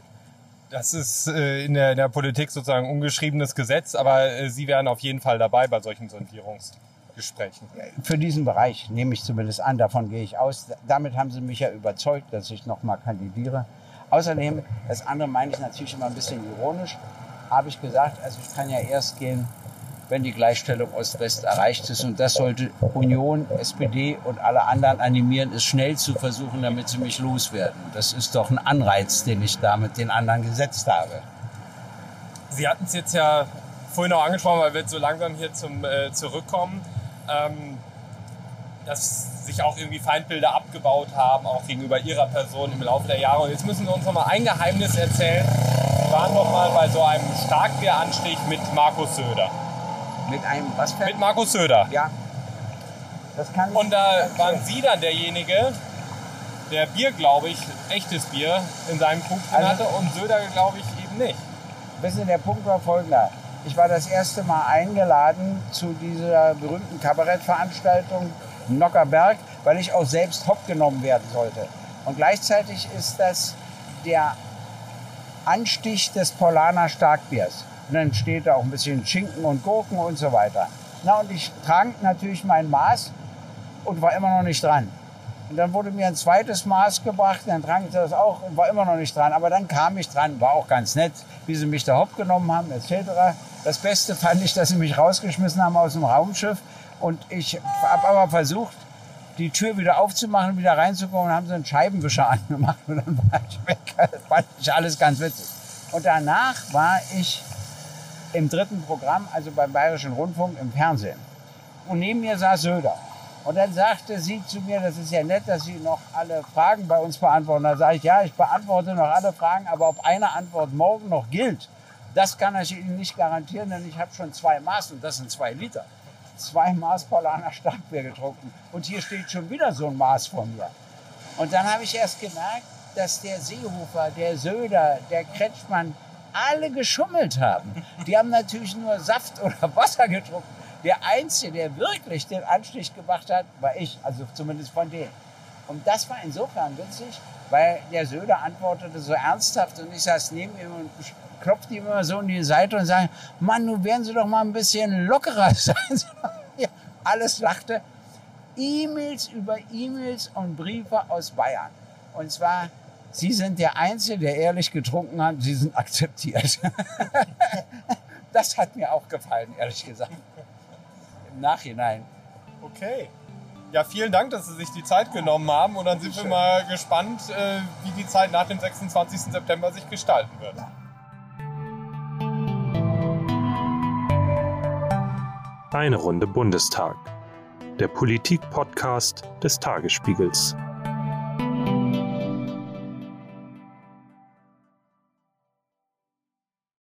Das 0.69 0.93
ist 0.93 1.27
äh, 1.27 1.65
in, 1.65 1.73
der, 1.73 1.91
in 1.91 1.97
der 1.97 2.09
Politik 2.09 2.51
sozusagen 2.51 2.91
ungeschriebenes 2.91 3.55
Gesetz, 3.55 3.95
aber 3.95 4.29
äh, 4.29 4.49
Sie 4.49 4.67
wären 4.67 4.87
auf 4.87 4.99
jeden 4.99 5.19
Fall 5.19 5.39
dabei 5.39 5.65
bei 5.67 5.79
solchen 5.79 6.09
Sondierungsgesprächen. 6.09 7.67
Für 8.03 8.19
diesen 8.19 8.45
Bereich 8.45 8.87
nehme 8.91 9.15
ich 9.15 9.23
zumindest 9.23 9.61
an, 9.61 9.79
davon 9.79 10.11
gehe 10.11 10.21
ich 10.21 10.37
aus. 10.37 10.67
Damit 10.87 11.15
haben 11.15 11.31
Sie 11.31 11.41
mich 11.41 11.59
ja 11.59 11.71
überzeugt, 11.71 12.31
dass 12.31 12.51
ich 12.51 12.67
nochmal 12.67 12.99
kandidiere. 13.03 13.65
Außerdem, 14.11 14.63
das 14.87 15.07
andere 15.07 15.27
meine 15.27 15.53
ich 15.53 15.59
natürlich 15.59 15.95
immer 15.95 16.05
ein 16.05 16.13
bisschen 16.13 16.39
ironisch, 16.55 16.97
habe 17.49 17.69
ich 17.69 17.81
gesagt, 17.81 18.23
also 18.23 18.37
ich 18.39 18.55
kann 18.55 18.69
ja 18.69 18.77
erst 18.79 19.17
gehen, 19.17 19.47
wenn 20.09 20.23
die 20.23 20.31
Gleichstellung 20.31 20.93
Ost-West 20.93 21.43
erreicht 21.43 21.89
ist. 21.89 22.03
Und 22.03 22.19
das 22.19 22.33
sollte 22.33 22.71
Union, 22.93 23.47
SPD 23.59 24.17
und 24.23 24.39
alle 24.39 24.63
anderen 24.63 24.99
animieren, 24.99 25.53
es 25.53 25.63
schnell 25.63 25.97
zu 25.97 26.15
versuchen, 26.15 26.63
damit 26.63 26.89
sie 26.89 26.97
mich 26.97 27.19
loswerden. 27.19 27.79
Das 27.93 28.13
ist 28.13 28.35
doch 28.35 28.49
ein 28.49 28.57
Anreiz, 28.57 29.23
den 29.23 29.41
ich 29.43 29.59
da 29.59 29.77
mit 29.77 29.97
den 29.97 30.09
anderen 30.09 30.41
gesetzt 30.41 30.87
habe. 30.87 31.21
Sie 32.49 32.67
hatten 32.67 32.85
es 32.85 32.93
jetzt 32.93 33.13
ja 33.13 33.45
vorhin 33.91 34.11
auch 34.13 34.25
angesprochen, 34.25 34.61
weil 34.61 34.73
wir 34.73 34.81
jetzt 34.81 34.91
so 34.91 34.97
langsam 34.97 35.35
hier 35.35 35.53
zum 35.53 35.85
äh, 35.85 36.11
Zurückkommen, 36.11 36.81
ähm, 37.29 37.77
dass 38.85 39.45
sich 39.45 39.61
auch 39.61 39.77
irgendwie 39.77 39.99
Feindbilder 39.99 40.55
abgebaut 40.55 41.09
haben, 41.15 41.45
auch 41.45 41.65
gegenüber 41.67 41.99
Ihrer 41.99 42.25
Person 42.27 42.71
im 42.71 42.81
Laufe 42.81 43.07
der 43.07 43.19
Jahre. 43.19 43.43
Und 43.43 43.51
jetzt 43.51 43.65
müssen 43.65 43.85
Sie 43.85 43.91
uns 43.91 44.05
noch 44.05 44.13
mal 44.13 44.25
ein 44.25 44.43
Geheimnis 44.43 44.95
erzählen. 44.95 45.45
Sie 46.03 46.11
waren 46.11 46.33
noch 46.33 46.51
mal 46.51 46.71
bei 46.71 46.87
so 46.89 47.03
einem 47.03 47.25
Starkbieranstich 47.45 48.39
mit 48.47 48.59
Markus 48.73 49.15
Söder. 49.15 49.51
Mit 50.29 50.45
einem 50.45 50.71
was 50.75 50.93
für? 50.93 51.05
Mit 51.05 51.19
Markus 51.19 51.51
Söder. 51.51 51.87
Ja. 51.91 52.09
Das 53.35 53.51
kann 53.53 53.69
ich 53.69 53.75
Und 53.75 53.89
da 53.89 54.27
waren 54.37 54.61
Sie 54.63 54.81
dann 54.81 54.99
derjenige, 54.99 55.73
der 56.71 56.85
Bier, 56.87 57.11
glaube 57.11 57.49
ich, 57.49 57.57
echtes 57.89 58.25
Bier 58.25 58.61
in 58.91 58.99
seinem 58.99 59.23
Krug 59.23 59.39
drin 59.49 59.63
also, 59.63 59.69
hatte 59.69 59.83
und 59.83 60.13
Söder, 60.13 60.39
glaube 60.53 60.77
ich, 60.79 61.03
eben 61.03 61.17
nicht. 61.17 61.39
Wissen 62.01 62.19
Sie, 62.19 62.25
der 62.25 62.37
Punkt 62.37 62.65
war 62.65 62.79
folgender. 62.79 63.29
Ich 63.65 63.75
war 63.75 63.87
das 63.87 64.07
erste 64.07 64.43
Mal 64.43 64.65
eingeladen 64.67 65.61
zu 65.71 65.93
dieser 65.93 66.53
berühmten 66.55 66.99
Kabarettveranstaltung 67.01 68.31
Nockerberg, 68.69 69.37
weil 69.63 69.77
ich 69.77 69.93
auch 69.93 70.05
selbst 70.05 70.47
hopp 70.47 70.65
genommen 70.67 71.03
werden 71.03 71.27
sollte. 71.33 71.67
Und 72.05 72.15
gleichzeitig 72.15 72.87
ist 72.97 73.19
das 73.19 73.55
der 74.05 74.35
Anstich 75.45 76.11
des 76.11 76.31
Polaner 76.31 76.87
Starkbiers. 76.87 77.65
Und 77.89 77.95
dann 77.95 78.13
steht 78.13 78.45
da 78.45 78.55
auch 78.55 78.63
ein 78.63 78.69
bisschen 78.69 79.05
Schinken 79.05 79.43
und 79.43 79.63
Gurken 79.63 79.97
und 79.97 80.17
so 80.17 80.31
weiter. 80.31 80.67
Na, 81.03 81.15
und 81.15 81.31
ich 81.31 81.51
trank 81.65 82.01
natürlich 82.03 82.43
mein 82.43 82.69
Maß 82.69 83.11
und 83.85 84.01
war 84.01 84.15
immer 84.15 84.37
noch 84.37 84.43
nicht 84.43 84.63
dran. 84.63 84.87
Und 85.49 85.57
dann 85.57 85.73
wurde 85.73 85.89
mir 85.89 86.05
ein 86.05 86.15
zweites 86.15 86.65
Maß 86.67 87.03
gebracht, 87.03 87.41
dann 87.47 87.63
trank 87.63 87.85
ich 87.87 87.93
das 87.93 88.13
auch 88.13 88.43
und 88.43 88.55
war 88.55 88.69
immer 88.69 88.85
noch 88.85 88.95
nicht 88.95 89.15
dran. 89.15 89.33
Aber 89.33 89.49
dann 89.49 89.67
kam 89.67 89.97
ich 89.97 90.07
dran, 90.07 90.39
war 90.39 90.51
auch 90.51 90.67
ganz 90.67 90.93
nett, 90.93 91.13
wie 91.47 91.55
sie 91.55 91.65
mich 91.65 91.83
da 91.83 91.97
hopp 91.97 92.15
genommen 92.15 92.51
haben, 92.51 92.71
etc. 92.71 93.09
Das 93.63 93.79
Beste 93.79 94.15
fand 94.15 94.43
ich, 94.43 94.53
dass 94.53 94.69
sie 94.69 94.75
mich 94.75 94.97
rausgeschmissen 94.97 95.63
haben 95.63 95.75
aus 95.75 95.93
dem 95.93 96.03
Raumschiff. 96.03 96.59
Und 96.99 97.19
ich 97.29 97.59
habe 97.81 98.07
aber 98.07 98.29
versucht, 98.29 98.75
die 99.39 99.49
Tür 99.49 99.77
wieder 99.77 99.97
aufzumachen, 99.97 100.57
wieder 100.57 100.77
reinzukommen, 100.77 101.27
und 101.27 101.31
haben 101.31 101.47
sie 101.47 101.53
einen 101.53 101.65
Scheibenwischer 101.65 102.29
angemacht 102.29 102.77
und 102.87 102.97
dann 102.97 103.17
war 103.31 103.39
ich 103.49 103.59
weg. 103.65 103.77
Das 103.97 104.21
fand 104.27 104.45
ich 104.59 104.71
alles 104.71 104.99
ganz 104.99 105.19
witzig. 105.19 105.47
Und 105.91 106.05
danach 106.05 106.55
war 106.73 106.99
ich 107.17 107.41
im 108.33 108.49
dritten 108.49 108.81
Programm, 108.83 109.27
also 109.33 109.51
beim 109.51 109.71
Bayerischen 109.71 110.13
Rundfunk 110.13 110.57
im 110.59 110.71
Fernsehen. 110.71 111.19
Und 111.87 111.99
neben 111.99 112.21
mir 112.21 112.37
saß 112.37 112.61
Söder. 112.61 112.95
Und 113.45 113.55
dann 113.55 113.73
sagte 113.73 114.19
sie 114.19 114.43
zu 114.45 114.59
mir, 114.61 114.79
das 114.79 114.97
ist 114.97 115.11
ja 115.11 115.23
nett, 115.23 115.43
dass 115.47 115.63
Sie 115.63 115.73
noch 115.75 115.99
alle 116.13 116.43
Fragen 116.53 116.87
bei 116.87 116.99
uns 116.99 117.17
beantworten. 117.17 117.63
Da 117.63 117.77
sage 117.77 117.95
ich, 117.95 118.03
ja, 118.03 118.21
ich 118.21 118.33
beantworte 118.33 118.93
noch 118.93 119.07
alle 119.07 119.33
Fragen, 119.33 119.65
aber 119.67 119.89
ob 119.89 120.05
eine 120.05 120.31
Antwort 120.33 120.73
morgen 120.73 121.09
noch 121.09 121.29
gilt, 121.31 121.69
das 122.13 122.37
kann 122.37 122.55
ich 122.57 122.71
Ihnen 122.71 122.97
nicht 122.97 123.15
garantieren, 123.15 123.69
denn 123.69 123.87
ich 123.87 123.97
habe 123.97 124.13
schon 124.13 124.33
zwei 124.33 124.59
Maß 124.59 124.91
und 124.91 125.03
das 125.03 125.17
sind 125.17 125.31
zwei 125.31 125.53
Liter. 125.53 125.85
Zwei 126.37 126.73
Maß 126.73 127.05
Paulaner 127.05 127.51
Starkbier 127.51 128.03
getrunken. 128.03 128.53
Und 128.71 128.85
hier 128.85 129.01
steht 129.01 129.31
schon 129.31 129.49
wieder 129.49 129.71
so 129.73 129.87
ein 129.87 129.97
Maß 129.97 130.27
vor 130.27 130.45
mir. 130.45 130.69
Und 131.37 131.51
dann 131.53 131.71
habe 131.71 131.83
ich 131.83 131.95
erst 131.95 132.19
gemerkt, 132.19 132.63
dass 132.95 133.21
der 133.21 133.39
Seehofer, 133.39 134.11
der 134.15 134.37
Söder, 134.37 134.99
der 135.09 135.23
Kretschmann, 135.23 135.95
alle 136.33 136.69
geschummelt 136.71 137.39
haben. 137.39 137.85
Die 138.05 138.17
haben 138.17 138.29
natürlich 138.29 138.75
nur 138.75 138.99
Saft 138.99 139.39
oder 139.41 139.75
Wasser 139.75 140.07
getrunken. 140.07 140.47
Der 140.83 140.97
Einzige, 141.03 141.51
der 141.51 141.77
wirklich 141.77 142.25
den 142.27 142.43
Anstich 142.43 142.95
gemacht 142.95 143.29
hat, 143.29 143.45
war 143.59 143.75
ich, 143.75 143.97
also 144.03 144.25
zumindest 144.33 144.71
von 144.71 144.89
denen. 144.89 145.11
Und 145.67 145.85
das 145.85 146.09
war 146.09 146.17
insofern 146.23 146.77
witzig, 146.77 147.19
weil 147.49 147.79
der 147.91 148.05
Söder 148.05 148.39
antwortete 148.41 148.99
so 148.99 149.13
ernsthaft 149.13 149.79
und 149.79 149.93
ich 149.93 150.01
saß 150.01 150.31
neben 150.31 150.57
ihm 150.59 150.73
und 150.73 150.89
klopfte 151.41 151.73
ihm 151.73 151.85
immer 151.85 152.03
so 152.03 152.19
in 152.19 152.27
die 152.27 152.43
Seite 152.43 152.77
und 152.77 152.85
sagte, 152.85 153.09
Mann, 153.39 153.65
nun 153.65 153.83
werden 153.83 154.03
Sie 154.03 154.13
doch 154.13 154.25
mal 154.25 154.41
ein 154.41 154.53
bisschen 154.53 155.05
lockerer 155.05 155.53
sein. 155.55 155.75
ja, 156.57 156.69
alles 157.03 157.39
lachte. 157.39 157.81
E-Mails 158.55 159.27
über 159.29 159.57
E-Mails 159.71 160.31
und 160.33 160.55
Briefe 160.55 161.01
aus 161.09 161.31
Bayern. 161.31 161.69
Und 162.13 162.31
zwar 162.31 162.69
Sie 163.11 163.33
sind 163.33 163.57
der 163.57 163.75
Einzige, 163.75 164.19
der 164.19 164.35
ehrlich 164.35 164.71
getrunken 164.71 165.21
hat. 165.21 165.35
Sie 165.39 165.55
sind 165.55 165.75
akzeptiert. 165.75 166.59
das 168.33 168.57
hat 168.57 168.75
mir 168.75 168.91
auch 168.91 169.07
gefallen, 169.07 169.53
ehrlich 169.57 169.85
gesagt. 169.85 170.11
Im 171.33 171.41
Nachhinein. 171.41 172.03
Okay. 172.61 173.09
Ja, 173.71 173.83
vielen 173.83 174.11
Dank, 174.11 174.31
dass 174.31 174.47
Sie 174.47 174.55
sich 174.55 174.69
die 174.71 174.83
Zeit 174.83 175.11
genommen 175.11 175.49
haben. 175.49 175.75
Und 175.75 175.85
dann 175.85 175.99
sind 175.99 176.15
wir 176.15 176.25
mal 176.25 176.65
gespannt, 176.65 177.21
äh, 177.29 177.59
wie 177.83 177.91
die 177.91 178.07
Zeit 178.07 178.31
nach 178.31 178.47
dem 178.47 178.59
26. 178.59 179.31
September 179.31 179.71
sich 179.71 179.87
gestalten 179.89 180.31
wird. 180.39 180.55
Eine 185.71 185.97
Runde 185.97 186.25
Bundestag. 186.25 186.95
Der 187.79 187.87
Politik-Podcast 187.87 189.23
des 189.43 189.59
Tagesspiegels. 189.59 190.55